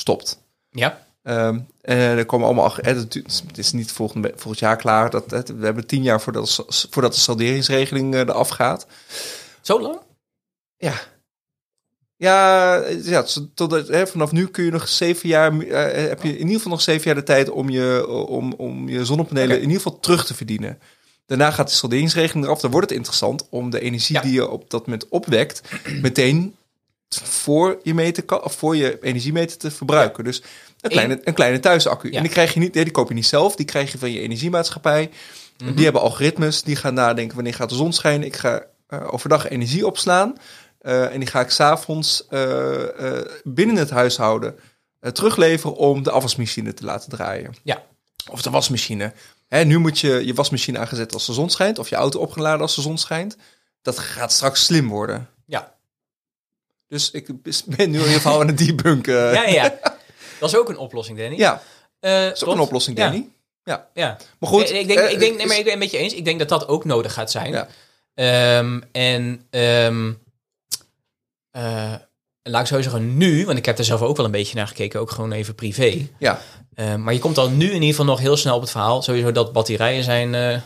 [0.00, 0.38] stopt.
[0.70, 2.78] Ja, Ehm, en er komen allemaal...
[2.78, 5.10] eh, Het is- niet volgend, volgend jaar klaar.
[5.10, 8.86] Dat, het- we hebben tien jaar voordat, voordat de salderingsregeling eh, eraf gaat.
[9.60, 9.98] zo lang?
[10.76, 10.92] Ja.
[12.16, 16.38] Ja, ja tot, hè, vanaf nu kun je nog zeven jaar, eh, heb je in
[16.38, 19.82] ieder geval nog zeven jaar de tijd om je, om, om je zonnepanelen in ieder
[19.82, 20.78] geval terug te verdienen.
[21.26, 22.60] Daarna gaat de salderingsregeling eraf.
[22.60, 24.22] Dan wordt het interessant om de energie Ja.
[24.22, 25.60] die je op dat moment opwekt,
[26.02, 26.54] meteen
[27.18, 30.24] voor je, meter, of voor je energiemeter te verbruiken.
[30.24, 30.42] Dus
[30.80, 32.10] een kleine, een kleine thuisaccu.
[32.10, 32.16] Ja.
[32.16, 34.20] En die krijg je niet, die koop je niet zelf, die krijg je van je
[34.20, 35.10] energiemaatschappij.
[35.58, 35.74] Mhm.
[35.74, 38.26] Die hebben algoritmes, die gaan nadenken wanneer gaat de zon schijnen.
[38.26, 40.36] Ik ga eh, overdag energie opslaan.
[40.78, 44.58] eh, en die ga ik s'avonds eh binnen het huishouden
[45.12, 47.54] terugleveren om de afwasmachine te laten draaien.
[47.62, 47.82] Ja.
[48.30, 49.12] Of de wasmachine.
[49.48, 51.78] Hè, nu moet je je wasmachine aangezet als de zon schijnt.
[51.78, 53.36] Of je auto opgeladen als de zon schijnt.
[53.82, 55.28] Dat gaat straks slim worden.
[55.46, 55.74] Ja.
[56.90, 57.26] Dus ik
[57.76, 59.32] ben nu in ieder geval aan het debunken.
[59.32, 59.78] Ja, ja.
[60.40, 61.36] Dat is ook een oplossing, Danny.
[61.36, 61.62] Ja,
[62.00, 63.04] Eh, dat is ook een oplossing, Ja.
[63.04, 63.28] Danny.
[63.94, 64.16] Ja.
[64.38, 64.70] Maar goed.
[64.72, 66.14] ik denk, eh, ik denk, nee, maar ik ben het met je eens.
[66.14, 67.52] Ik denk dat dat ook nodig gaat zijn.
[67.52, 67.68] Ja.
[68.14, 70.12] Ehm, en ehm,
[71.50, 71.94] eh,
[72.42, 74.66] laat ik zo zeggen, nu, want ik heb er zelf ook wel een beetje naar
[74.68, 76.08] gekeken, ook gewoon even privé.
[76.18, 76.40] Ja,
[76.74, 79.02] Ehm, maar je komt dan nu in ieder geval nog heel snel op het verhaal.
[79.02, 80.60] Sowieso dat batterijen zijn, eh,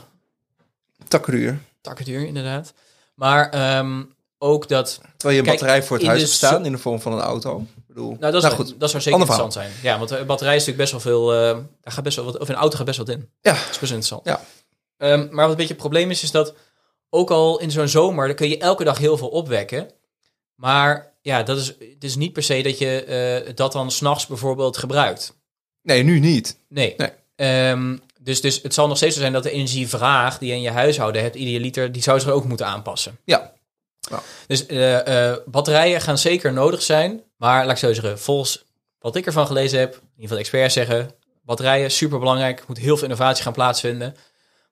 [1.08, 1.58] takkenduur.
[1.80, 2.72] takkenduur inderdaad.
[3.14, 4.02] Maar ehm,
[4.38, 5.00] ook dat...
[5.16, 7.20] Terwijl je een Kijk, batterij voor het huis hebt staan in de vorm van een
[7.20, 7.58] auto.
[7.76, 8.74] Ik bedoel, Nou, dat, is, goed.
[8.80, 9.70] dat zou zeker Ander interessant zijn.
[9.82, 11.32] Ja, want de batterij is natuurlijk best wel veel...
[11.32, 13.28] eh daar gaat best wel wat, of een auto gaat best wat in.
[13.40, 13.52] Ja.
[13.52, 14.24] Dat is best interessant.
[14.24, 14.40] Ja.
[14.96, 16.54] Ehm, maar wat een beetje het probleem is, is dat
[17.10, 19.90] ook al in zo'n zomer, dan kun je elke dag heel veel opwekken.
[20.54, 24.26] Maar ja, dat is, het is niet per se dat je eh, dat dan s'nachts
[24.26, 25.36] bijvoorbeeld gebruikt.
[25.82, 26.58] Nee, nu niet.
[26.68, 26.94] Nee.
[26.96, 27.10] Nee.
[27.36, 30.60] Ehm, dus, dus het zal nog steeds zo zijn dat de energievraag die je in
[30.60, 33.18] je huishouden hebt, ieder liter, die zou zich ook moeten aanpassen.
[33.24, 33.52] Ja.
[34.46, 37.22] Dus eh, eh, batterijen gaan zeker nodig zijn.
[37.36, 38.64] Maar laat ik zo zeggen, volgens
[38.98, 41.10] wat ik ervan gelezen heb, in ieder geval de experts zeggen,
[41.42, 44.16] batterijen super belangrijk, moet heel veel innovatie gaan plaatsvinden.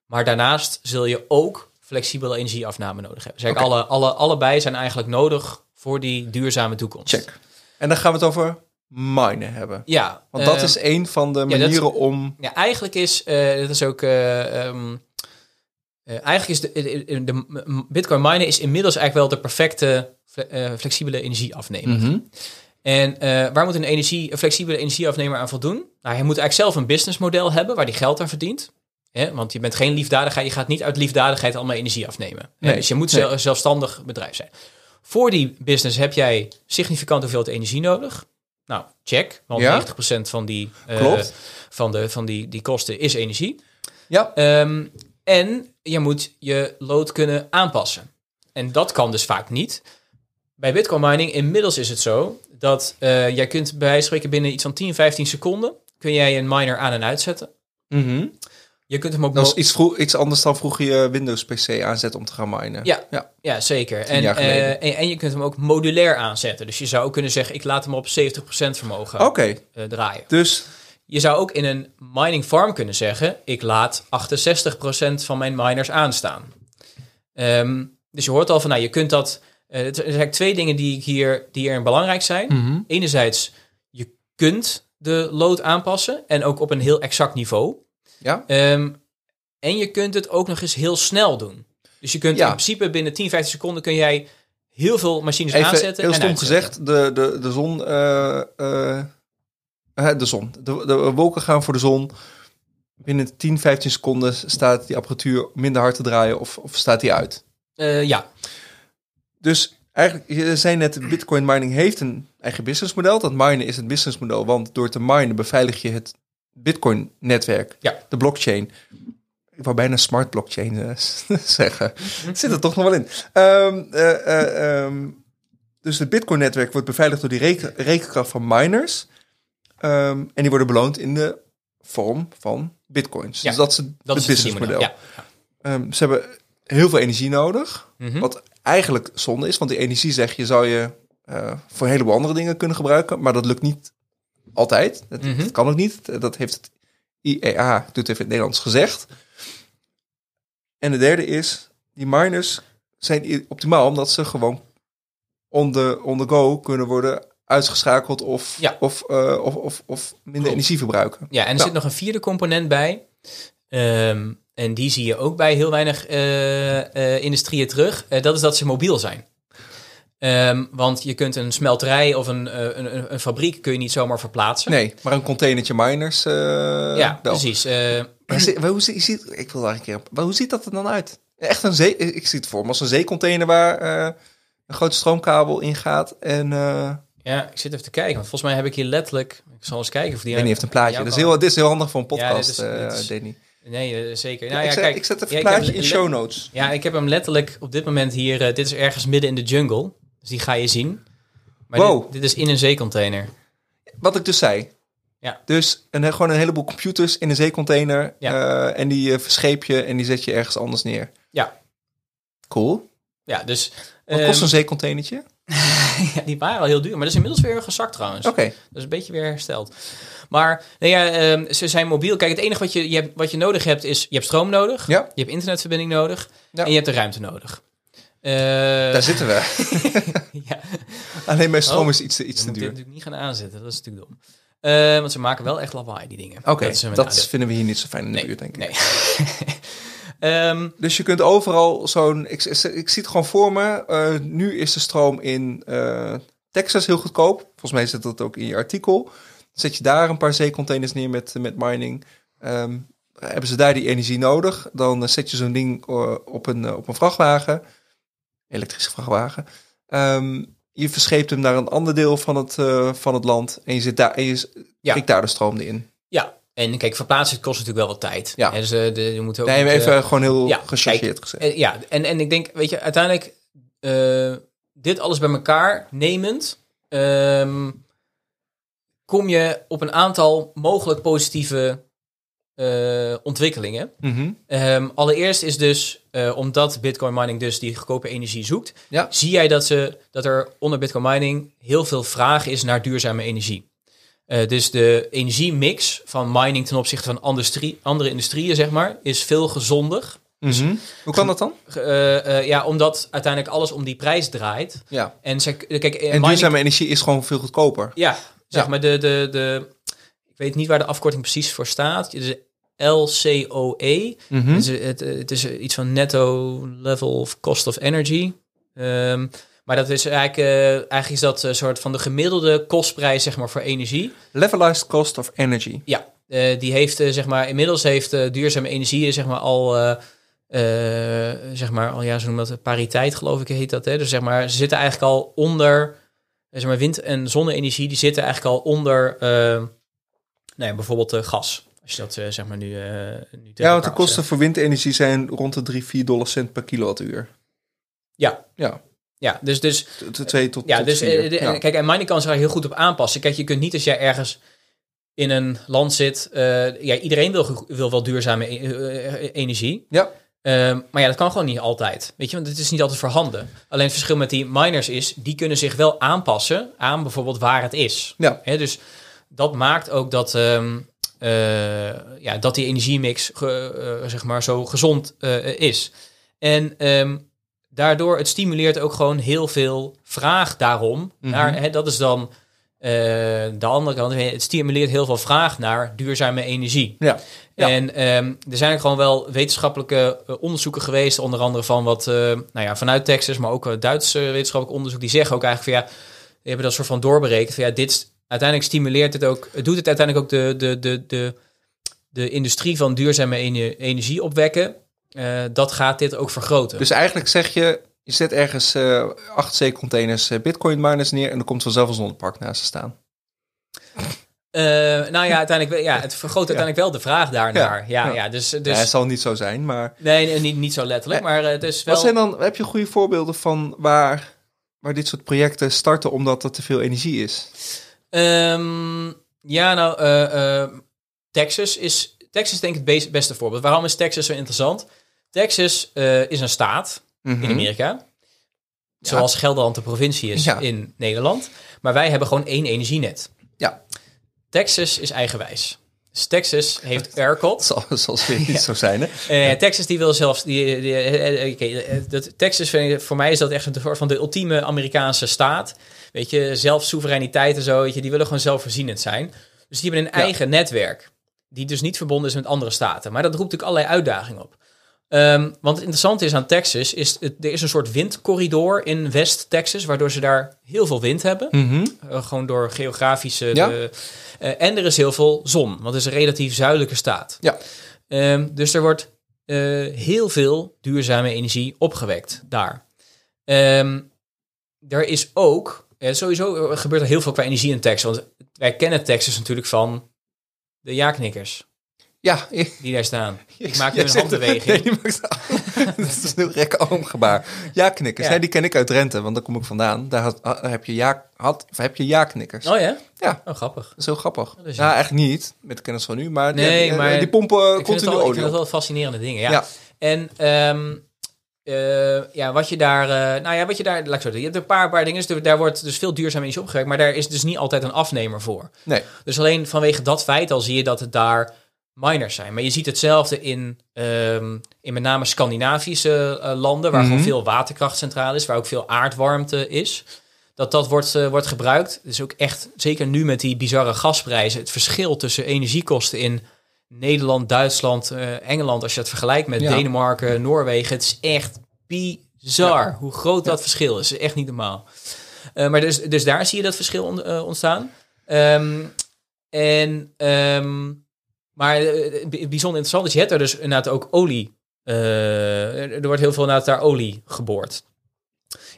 [0.07, 3.43] Maar daarnaast zul je ook flexibele energieafname nodig hebben.
[3.43, 7.15] Dus eigenlijk alle, alle, allebei zijn eigenlijk nodig voor die duurzame toekomst.
[7.15, 7.39] Check.
[7.79, 9.83] En dan gaan we het over minen hebben.
[9.85, 12.37] Ja, Want dat ehm, is een van de dat- manieren om...
[12.41, 14.69] Ja, eigenlijk is, eh dat is ook, eh,
[16.05, 17.45] eh, eigenlijk is de, de,
[17.89, 21.97] Bitcoin minen is inmiddels eigenlijk wel de perfecte fle- eh, flexibele energieafnemer.
[21.99, 22.19] Mhm.
[22.83, 25.75] En eh, waar moet een, energie, een flexibele energieafnemer aan voldoen?
[25.75, 28.73] Nou, hij moet eigenlijk zelf een businessmodel hebben waar hij geld aan verdient.
[29.11, 29.35] Hè?
[29.35, 32.51] Want je bent geen liefdadigheid, je gaat niet uit liefdadigheid allemaal energie afnemen.
[32.59, 33.21] Nee, Dus je moet nee.
[33.23, 34.49] zel- zelfstandig bedrijf zijn.
[35.03, 38.25] Voor die business heb jij significant hoeveelheid energie nodig.
[38.67, 39.43] Nou, check.
[39.47, 39.81] Want Ja.
[39.81, 41.35] 90% van die, Klopt.
[41.69, 43.61] van de, van die, die kosten is energie.
[44.09, 44.35] Ja.
[44.35, 44.87] Ehm,
[45.25, 48.11] en je moet je load kunnen aanpassen.
[48.53, 49.83] En dat kan dus vaak niet.
[50.55, 54.31] Bij Bitcoin mining inmiddels is het zo dat eh, jij kunt bij wijze van spreken
[54.31, 57.49] binnen iets van 10, 15 seconden kun jij een miner aan en uitzetten.
[57.89, 58.27] Mhm.
[58.87, 61.83] Je kunt hem ook Dat is iets, vroeg, iets anders dan vroeger je Windows PC
[61.83, 62.85] aanzetten om te gaan minen.
[62.85, 63.05] Ja.
[63.11, 63.31] ja.
[63.41, 64.01] Ja, zeker.
[64.01, 66.67] En, eh, en, en je kunt hem ook modulair aanzetten.
[66.67, 68.11] Dus je zou ook kunnen zeggen, ik laat hem op 70%
[68.79, 69.19] vermogen
[69.73, 70.25] eh, draaien.
[70.29, 70.65] dus
[71.13, 74.07] Je zou ook in een mining farm kunnen zeggen, ik laat 68%
[75.15, 76.53] van mijn miners aanstaan.
[77.35, 79.43] Ehm, dus je hoort al van, nou, je kunt dat...
[79.69, 82.47] eh, er zijn eigenlijk twee dingen die ik hier, die hierin belangrijk zijn.
[82.49, 82.81] Mhm.
[82.87, 83.53] Enerzijds,
[83.91, 87.75] je kunt de load aanpassen en ook op een heel exact niveau.
[88.19, 88.45] ja.
[88.47, 88.91] Ehm,
[89.59, 91.67] en je kunt het ook nog eens heel snel doen.
[92.01, 92.45] Dus je kunt Ja.
[92.47, 94.29] in principe binnen 10, 15 seconden kun jij
[94.71, 96.03] heel veel machines Even aanzetten.
[96.05, 96.57] heel en stom uitzetten.
[96.57, 97.85] gezegd, de, de, de zon...
[97.85, 99.05] eh, eh,
[99.95, 100.55] de zon.
[100.61, 102.11] De, de wolken gaan voor de zon.
[102.95, 107.13] Binnen 10, 15 seconden staat die apparatuur minder hard te draaien of, of staat die
[107.13, 107.45] uit.
[107.75, 108.27] Eh, ja,
[109.39, 113.19] Dus eigenlijk, je zei net, Bitcoin mining heeft een eigen businessmodel.
[113.19, 116.15] Dat minen is het businessmodel, want door te minen beveilig je het
[116.53, 117.99] Bitcoin-netwerk, Ja.
[118.09, 118.71] de blockchain.
[119.51, 120.97] Ik wou bijna smart blockchain eh,
[121.59, 121.93] zeggen.
[122.33, 123.07] Zit er toch nog wel in.
[123.33, 125.09] Ehm, eh, eh, ehm,
[125.81, 129.07] dus het Bitcoin-netwerk wordt beveiligd door die reken- rekenkracht van miners.
[129.83, 131.39] Ehm, en die worden beloond in de
[131.81, 133.41] vorm van bitcoins.
[133.43, 134.81] Ja, dus dat is het, dat het is businessmodel.
[134.81, 134.95] Ja.
[135.61, 136.25] Ehm, ze hebben
[136.65, 137.93] heel veel energie nodig.
[137.99, 138.19] Mhm.
[138.19, 140.91] Wat eigenlijk zonde is, want die energie zeg je zou je
[141.25, 143.93] eh, voor een heleboel andere dingen kunnen gebruiken, maar dat lukt niet
[144.55, 145.05] altijd.
[145.09, 145.39] Dat, Mhm.
[145.39, 146.21] dat kan ook niet.
[146.21, 146.71] Dat heeft het
[147.21, 149.07] IEA, ik doe het even in het Nederlands, gezegd.
[150.79, 152.61] En de derde is, die miners
[152.99, 154.63] zijn optimaal omdat ze gewoon
[155.49, 158.77] on the, on the go kunnen worden uitgeschakeld of, Ja.
[158.81, 160.49] of, eh, of, of, of minder Klopt.
[160.57, 161.27] energie verbruiken.
[161.31, 161.65] Ja, en er Ja.
[161.65, 163.03] zit nog een vierde component bij.
[163.69, 168.07] Ehm, en die zie je ook bij heel weinig eh, industrieën terug.
[168.09, 169.27] Dat is dat ze mobiel zijn.
[170.19, 174.21] Ehm, want je kunt een smelterij of een, een, een, fabriek kun je niet zomaar
[174.21, 174.71] verplaatsen.
[174.71, 177.33] Nee, maar een containertje miners ja, wel.
[177.33, 177.65] precies.
[178.61, 180.09] Maar hoe, zie- ziet, ik wil daar een keer op.
[180.13, 181.21] Maar hoe ziet dat er dan uit?
[181.37, 181.97] Echt een zee.
[181.97, 183.83] Ik zie het voor me als een zeecontainer waar
[184.67, 186.11] een grote stroomkabel in gaat.
[186.21, 186.53] En
[187.23, 188.15] ja, ik zit even te kijken.
[188.15, 189.43] Want volgens mij heb ik hier letterlijk...
[189.59, 190.33] Ik zal eens kijken of die...
[190.35, 190.97] Danny heeft een plaatje.
[190.99, 192.99] Dat is, heel, dit is heel handig voor een Ja, podcast, dit is- eh, dit
[192.99, 193.37] is- Danny.
[193.65, 194.47] Nee, eh, zeker.
[194.47, 196.51] Ja, Nou, ja, ik, zet, kijk, ik zet even ja, een plaatje in show notes.
[196.53, 198.41] Ja, ik heb hem letterlijk op dit moment hier...
[198.41, 199.93] eh, dit is ergens midden in de jungle.
[200.21, 201.05] Dus die ga je zien.
[201.67, 202.03] Maar Wow.
[202.03, 203.29] dit, dit is in een zeecontainer.
[203.99, 204.69] Wat ik dus zei.
[205.21, 205.41] Ja.
[205.45, 208.15] Dus een, gewoon een heleboel computers in een zeecontainer.
[208.19, 208.69] Ja.
[208.71, 211.11] en die verscheep je en die zet je ergens anders neer.
[211.31, 211.61] Ja.
[212.49, 212.91] Cool.
[213.25, 213.73] Ja, dus...
[214.07, 215.25] Wat ehm, kost een zeecontainertje?
[216.15, 218.27] ja, die waren al heel duur, maar dat is inmiddels weer gezakt trouwens.
[218.27, 218.43] Oké.
[218.45, 219.75] Dat is een beetje weer hersteld.
[220.29, 222.17] Maar nee, ja, ehm, ze zijn mobiel.
[222.17, 224.01] Kijk, het enige wat je, je, hebt, wat je nodig hebt is...
[224.09, 224.87] Je hebt stroom nodig.
[224.87, 225.09] Ja.
[225.15, 226.31] Je hebt internetverbinding nodig.
[226.53, 226.63] Ja.
[226.65, 227.63] En je hebt de ruimte nodig.
[228.21, 228.33] Eh,
[228.93, 229.41] Daar zitten we.
[230.49, 230.59] ja.
[231.27, 231.89] Alleen mijn stroom Oh.
[231.89, 232.63] is iets te, iets te duur.
[232.63, 233.63] natuurlijk niet gaan aanzetten.
[233.63, 234.19] Dat is natuurlijk dom.
[234.61, 236.41] Eh, want ze maken wel echt lawaai, die dingen.
[236.45, 238.59] Oké, dat vinden we hier niet zo fijn in de Nee, buurt, denk ik.
[238.59, 238.71] nee.
[240.23, 242.27] Ehm, Dus je kunt overal zo'n...
[242.27, 243.85] Ik, zie het gewoon voor me.
[243.87, 246.15] Eh, nu is de stroom in eh,
[246.51, 247.41] Texas heel goedkoop.
[247.41, 249.11] Volgens mij zit dat ook in je artikel.
[249.53, 252.05] Zet je daar een paar zeecontainers neer met, met mining.
[252.39, 252.79] Ehm,
[253.19, 254.69] hebben ze daar die energie nodig.
[254.73, 255.87] Dan eh, zet je zo'n ding
[256.25, 257.63] op, een, op een vrachtwagen,
[258.49, 259.47] elektrische vrachtwagen.
[259.87, 262.55] Ehm, je verscheept hem naar een ander deel van het,
[262.99, 265.01] van het land en je zit daar en je Ja.
[265.01, 265.91] daar de stroom in.
[266.09, 268.33] Ja, en kijk, verplaatsen kost natuurlijk wel wat tijd.
[268.37, 268.51] Ja.
[268.51, 271.23] Dus eh, de, je moet ook Nee, niet, even eh, gewoon heel ja, gechargeerd kijk,
[271.23, 271.43] gezegd.
[271.43, 273.33] Eh, ja, en, en ik denk, weet je, uiteindelijk
[274.73, 277.71] dit alles bij elkaar nemend, ehm,
[279.05, 281.83] kom je op een aantal mogelijk positieve
[283.23, 283.93] ontwikkelingen.
[284.01, 284.31] Mhm.
[284.47, 289.07] Ehm, allereerst is dus, omdat Bitcoin mining dus die goedkope energie zoekt, Ja.
[289.11, 293.23] zie jij dat, ze, dat er onder Bitcoin mining heel veel vraag is naar duurzame
[293.23, 293.71] energie.
[294.27, 299.23] Eh, dus de energiemix van mining ten opzichte van industrie, andere industrieën, zeg maar, is
[299.23, 300.15] veel gezonder.
[300.39, 300.75] Mhm.
[301.05, 301.53] Hoe kan dat dan?
[301.75, 304.83] Eh, eh, ja, omdat uiteindelijk alles om die prijs draait.
[304.89, 305.15] Ja.
[305.23, 307.91] En ze, kijk, En mining- duurzame energie is gewoon veel goedkoper.
[307.95, 308.69] Ja, zeg Ja.
[308.69, 309.69] maar de, de, de...
[310.31, 312.11] Ik weet niet waar de afkorting precies voor staat.
[312.11, 312.35] Dus
[312.77, 314.17] LCOE.
[314.29, 314.47] Mhm.
[314.55, 318.33] Het, is, het, het is iets van netto level of cost of energy.
[318.75, 319.27] Ehm,
[319.65, 323.37] maar dat is eigenlijk, eh, eigenlijk is dat een soort van de gemiddelde kostprijs zeg
[323.37, 324.13] maar, voor energie.
[324.33, 325.81] Levelized cost of energy.
[325.85, 329.97] Ja, eh, die heeft eh, zeg maar inmiddels heeft duurzame energie zeg maar al
[331.53, 333.85] zeg maar al ja, zo noemen dat pariteit geloof ik heet dat.
[333.85, 333.99] Hè?
[333.99, 335.95] Dus zeg maar ze zitten eigenlijk al onder
[336.51, 341.67] zeg maar wind- en zonne-energie die zitten eigenlijk al onder nou ja, bijvoorbeeld gas.
[341.83, 344.25] Als je dat zeg maar nu, eh nu Ja, want de kosten zet.
[344.25, 347.29] voor windenergie zijn rond de 3, 4 dollar cent per kilowattuur.
[348.15, 348.81] Ja, Ja,
[349.23, 351.25] ja, dus dus t- 2 tot, Ja, tot dus vier.
[351.25, 351.59] eh, de- Ja.
[351.59, 353.21] kijk, en mining kan zich daar heel goed op aanpassen.
[353.21, 354.39] Kijk, je kunt niet als jij ergens
[355.15, 356.29] in een land zit.
[356.33, 359.87] eh, ja, iedereen wil, wil wel duurzame e- eh, energie.
[359.91, 360.11] Ja.
[360.43, 362.15] Ehm, maar ja, dat kan gewoon niet altijd.
[362.17, 363.49] Weet je, want het is niet altijd voorhanden.
[363.69, 367.63] Alleen het verschil met die miners is, die kunnen zich wel aanpassen aan bijvoorbeeld waar
[367.63, 368.15] het is.
[368.19, 368.41] Ja.
[368.45, 368.79] Dus
[369.29, 370.79] dat maakt ook dat, ehm,
[371.19, 375.15] eh, ja, dat die energiemix ge- zeg maar zo gezond
[375.57, 375.93] is.
[376.39, 377.17] En ehm,
[377.75, 381.13] daardoor, het stimuleert ook gewoon heel veel vraag daarom.
[381.21, 381.33] Mhm.
[381.33, 382.31] naar, hè, dat is dan
[382.79, 382.91] eh,
[383.59, 384.15] de andere kant.
[384.15, 386.97] Het stimuleert heel veel vraag naar duurzame energie.
[386.99, 387.19] Ja.
[387.55, 387.69] Ja.
[387.69, 392.07] En ehm, er zijn ook gewoon wel wetenschappelijke eh, onderzoeken geweest, onder andere van wat,
[392.07, 395.79] eh, nou ja, vanuit Texas, maar ook Duits eh, wetenschappelijk onderzoek, die zeggen ook eigenlijk
[395.79, 395.97] van ja,
[396.31, 397.55] die hebben dat soort van doorberekend.
[397.55, 401.07] Van, ja, dit uiteindelijk stimuleert het ook, het doet het uiteindelijk ook de, de, de,
[401.07, 401.35] de,
[402.09, 404.75] de industrie van duurzame ene- energie opwekken.
[405.13, 406.79] Eh, dat gaat dit ook vergroten.
[406.79, 411.39] Dus eigenlijk zeg je, je zet ergens eh 8 C-containers eh, bitcoin miners neer en
[411.39, 412.97] er komt vanzelf een zonnepark naast te staan.
[415.11, 417.85] Nou ja, uiteindelijk, ja, het vergroot uiteindelijk wel de vraag daarnaar.
[417.91, 418.29] Ja, ja, Ja.
[418.29, 419.95] dus, Ja, dus het zal niet zo zijn, maar...
[419.99, 421.95] nee, niet, niet zo letterlijk, maar het is wel.
[421.95, 424.35] Wat zijn dan, heb je goede voorbeelden van waar,
[424.79, 427.51] waar dit soort projecten starten omdat er te veel energie is?
[428.11, 429.07] Ehm,
[429.41, 429.97] ja, nou,
[431.31, 433.63] Texas is Texas is denk ik het be- beste voorbeeld.
[433.63, 434.87] Waarom is Texas zo interessant?
[435.33, 437.43] Texas eh, is een staat Mhm.
[437.43, 438.07] in Amerika.
[439.01, 440.59] Zoals Gelderland de provincie is Ja.
[440.59, 441.51] in Nederland.
[441.81, 443.31] Maar wij hebben gewoon één energienet.
[443.57, 443.83] Ja.
[444.51, 445.79] Texas is eigenwijs.
[446.13, 447.63] Dus Texas heeft ERCOT.
[447.65, 449.07] Zal, zal weer niet zo zijn, hè?
[449.51, 450.43] Eh, Texas die wil zelfs...
[450.43, 453.81] Die, die, eh, oké, eh, dat, Texas, vind ik- voor mij is dat echt een
[453.83, 455.75] soort van de ultieme Amerikaanse staat.
[456.13, 457.83] Weet je, zelfsoevereiniteit en zo.
[457.83, 459.33] Weet je, die willen gewoon zelfvoorzienend zijn.
[459.69, 461.11] Dus die hebben een eigen netwerk.
[461.49, 463.13] Die dus niet verbonden is met andere staten.
[463.13, 464.57] Maar dat roept natuurlijk allerlei uitdagingen op.
[465.13, 469.11] Ehm, want het interessante is aan Texas, is het, er is een soort windcorridor in
[469.11, 471.49] West-Texas, waardoor ze daar heel veel wind hebben.
[471.51, 471.87] Mhm.
[472.11, 473.55] Eh, gewoon door geografische.
[473.55, 473.69] Ja.
[473.69, 473.91] de-
[474.39, 477.37] eh, en er is heel veel zon, want het is een relatief zuidelijke staat.
[477.41, 477.59] Ja.
[478.09, 479.11] Ehm, dus er wordt
[479.45, 479.57] eh,
[479.95, 482.87] heel veel duurzame energie opgewekt daar.
[483.45, 484.01] Ehm,
[484.89, 488.17] er is ook, sowieso gebeurt er heel veel qua energie in Texas.
[488.17, 490.11] Want wij kennen Texas natuurlijk van
[490.81, 491.65] de ja-knikkers
[492.23, 492.47] Ja,
[492.81, 493.39] die daar staan.
[493.59, 494.65] Ik maak nu een handbeweging.
[494.65, 495.21] Nee, die maakt
[495.97, 497.47] Het is een heel armgebaar.
[497.73, 498.27] Ja-knikkers.
[498.27, 498.31] Ja.
[498.33, 500.09] Nee, die ken ik uit Drenthe, want daar kom ik vandaan.
[500.09, 502.67] Daar had, ha- heb je ja, had, of heb je ja-knikkers.
[502.67, 502.97] Oh ja?
[503.17, 503.43] Ja.
[503.45, 503.89] Oh, grappig.
[503.89, 504.55] Dat is heel grappig.
[504.57, 507.19] Dat is- nou, eigenlijk niet, met de kennis van nu, maar, die- Nee, die, maar
[507.19, 508.53] die pompen Ik continu wel, ik olie vind op.
[508.53, 509.51] wel fascinerende dingen, ja.
[509.51, 509.65] Ja.
[509.99, 510.95] En ehm,
[511.63, 513.03] eh, ja, wat je daar,
[513.37, 515.27] eh, nou ja, wat je daar, laat ik zo je hebt een paar, paar dingen,
[515.27, 517.93] dus daar wordt dus veel duurzaam energie opgewekt, maar daar is dus niet altijd een
[517.93, 518.71] afnemer voor.
[518.83, 519.03] Nee.
[519.25, 521.53] Dus alleen vanwege dat feit al zie je dat het daar
[521.95, 522.55] miners zijn.
[522.55, 527.09] Maar je ziet hetzelfde in, ehm, in met name Scandinavische eh, landen, waar Mhm.
[527.11, 530.05] gewoon veel waterkrachtcentrale is, waar ook veel aardwarmte is.
[530.55, 532.01] Dat dat wordt, eh, wordt gebruikt.
[532.03, 536.43] Dus ook echt, zeker nu met die bizarre gasprijzen, het verschil tussen energiekosten in
[536.89, 539.77] Nederland, Duitsland, eh, Engeland, als je dat vergelijkt met Ja.
[539.77, 544.11] Denemarken, Noorwegen, het is echt bizar hoe groot dat verschil is.
[544.11, 544.85] Het is echt niet normaal.
[545.55, 547.91] Maar dus, dus daar zie je dat verschil on- ontstaan.
[548.27, 548.81] Ehm,
[549.51, 550.93] en ehm,
[551.63, 554.55] maar eh, b- bijzonder interessant is, je hebt er dus inderdaad ook olie.
[554.83, 557.83] eh, er wordt heel veel inderdaad daar olie geboord.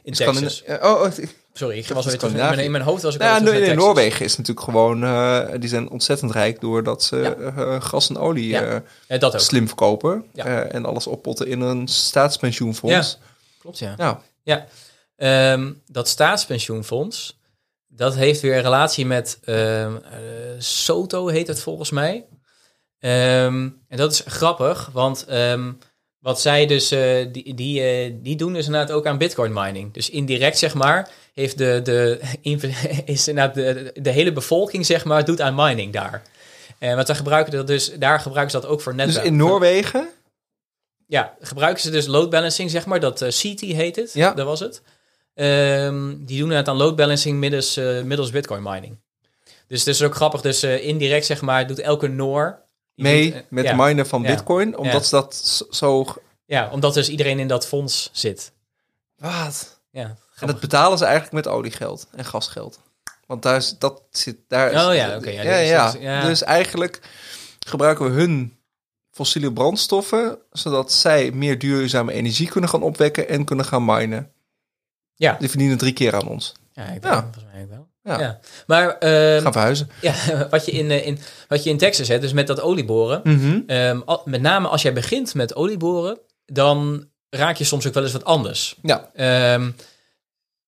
[0.03, 0.63] In Texas.
[0.67, 1.07] Oh, oh,
[1.53, 3.75] Sorry, ik was weer terug- in in mijn hoofd was ik Nou ja, in.
[3.77, 7.33] Noorwegen is natuurlijk gewoon, eh, die zijn ontzettend rijk doordat ze Ja.
[7.35, 8.83] eh, gas en olie Ja.
[9.07, 9.39] eh, dat ook.
[9.39, 13.17] slim verkopen eh, en alles oppotten in een staatspensioenfonds.
[13.59, 13.93] Klopt, ja.
[13.97, 14.21] Ja.
[14.43, 14.67] Ja,
[15.15, 17.39] Ehm, dat staatspensioenfonds,
[17.87, 20.19] dat heeft weer een relatie met ehm, eh,
[20.57, 22.25] Soto, heet het volgens mij.
[23.05, 25.71] Ehm, en dat is grappig, want ehm,
[26.19, 29.93] wat zij dus, eh, die, die, eh, die doen dus inderdaad ook aan bitcoin mining.
[29.93, 32.19] Dus indirect, zeg maar, heeft de, de,
[33.05, 36.21] is inderdaad de, de hele bevolking, zeg maar, doet aan mining daar.
[36.79, 39.27] En wat zij gebruiken dat dus, daar gebruiken ze dat ook voor Dus netwerk.
[39.27, 40.09] in Noorwegen,
[41.07, 42.99] Ja, gebruiken ze dus load balancing, zeg maar.
[42.99, 44.13] Dat eh CT heet het.
[44.13, 44.33] Ja.
[44.33, 44.81] Dat was het.
[45.33, 48.97] Ehm, die doen het aan load balancing middels, eh, middels bitcoin mining.
[49.67, 50.41] Dus het is ook grappig.
[50.41, 52.63] Dus eh, indirect, zeg maar, doet elke Noor...
[52.95, 54.27] mee eh, met ja, minen van Ja.
[54.27, 54.99] bitcoin, omdat Ja.
[55.07, 56.05] ze dat zo...
[56.45, 58.51] Ja, omdat dus iedereen in dat fonds zit.
[59.17, 59.79] Wat?
[59.91, 62.79] Ja, En dat betalen ze eigenlijk met oliegeld en gasgeld.
[63.27, 64.71] Want daar is, dat zit daar.
[64.71, 66.19] is- Oh ja, oké, ja, ja, dus ja.
[66.21, 66.27] ja.
[66.27, 66.99] Dus eigenlijk
[67.59, 68.57] gebruiken we hun
[69.11, 74.31] fossiele brandstoffen, zodat zij meer duurzame energie kunnen gaan opwekken en kunnen gaan minen.
[75.15, 75.35] Ja.
[75.39, 76.53] Die verdienen drie keer aan ons.
[76.73, 77.09] Ja, ik Ja.
[77.11, 77.87] denk, volgens mij wel.
[78.05, 78.19] Ja.
[78.19, 78.39] Ja.
[78.67, 78.95] Maar
[79.41, 79.89] Gaan verhuizen.
[80.01, 80.13] ja,
[80.49, 83.21] wat, je in, eh, in, wat je in Texas hebt, dus met dat olieboren...
[83.23, 83.59] Mhm.
[83.67, 88.03] Ehm, al- met name als jij begint met olieboren, dan raak je soms ook wel
[88.03, 88.75] eens wat anders.
[88.81, 89.09] Ja.
[89.13, 89.71] Ehm,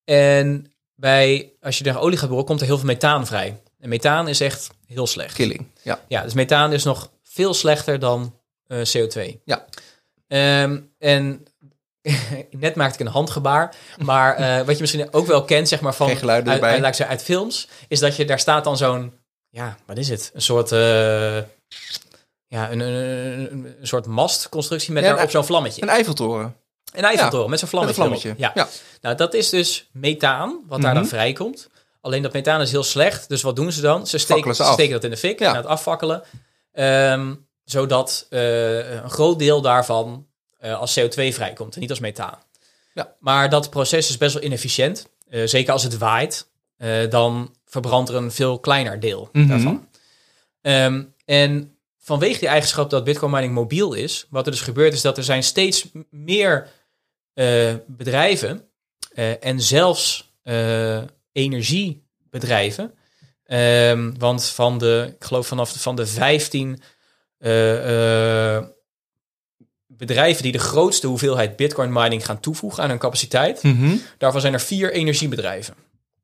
[0.03, 3.61] en bij, als je naar olie gaat boren, komt er heel veel methaan vrij.
[3.79, 5.33] En methaan is echt heel slecht.
[5.33, 5.67] Killing.
[5.81, 5.99] Ja.
[6.07, 9.41] Ja, dus methaan is nog veel slechter dan eh, CO2.
[9.45, 9.65] Ja.
[10.97, 11.43] En
[12.51, 15.93] net maakte ik een handgebaar, maar eh, wat je misschien ook wel kent, zeg maar
[15.95, 16.83] van uit, erbij.
[16.83, 19.13] uit, uit films, is dat je daar staat dan zo'n,
[19.49, 20.31] ja, wat is het?
[20.33, 21.37] Een soort, eh,
[22.47, 25.81] ja, een, een, een, soort mastconstructie met Ja, daarop zo'n vlammetje.
[25.81, 26.55] Een Eiffeltoren.
[26.93, 28.01] Een Eiffeltoren met zo'n Met vlammetje.
[28.19, 28.33] vlammetje.
[28.37, 28.51] Ja.
[28.55, 28.67] Ja.
[29.01, 30.99] Nou, dat is dus methaan, wat daar Mhm.
[31.01, 31.69] dan vrijkomt.
[32.01, 33.29] Alleen dat methaan is heel slecht.
[33.29, 34.07] Dus wat doen ze dan?
[34.07, 34.73] Ze steken, ze ze af.
[34.73, 35.51] steken dat in de fik, Ja.
[35.51, 36.23] na het afvakkelen.
[36.71, 42.39] Ehm, zodat eh, een groot deel daarvan eh, als CO2 vrijkomt en niet als methaan.
[42.93, 43.15] Ja.
[43.19, 45.07] Maar dat proces is best wel inefficiënt.
[45.29, 49.47] Eh, zeker als het waait, eh, dan verbrandt er een veel kleiner deel Mhm.
[49.47, 49.87] daarvan.
[50.61, 55.01] Ehm, en vanwege die eigenschap dat Bitcoin mining mobiel is, wat er dus gebeurt is
[55.01, 56.69] dat er zijn steeds meer
[57.85, 58.69] bedrijven
[59.39, 60.31] en zelfs
[61.31, 62.93] energiebedrijven.
[63.43, 66.81] Ehm, want van de, ik geloof vanaf van de 15
[67.37, 68.63] eh, eh,
[69.97, 73.95] bedrijven die de grootste hoeveelheid Bitcoin mining gaan toevoegen aan hun capaciteit, Mhm.
[74.17, 75.73] daarvan zijn er vier energiebedrijven.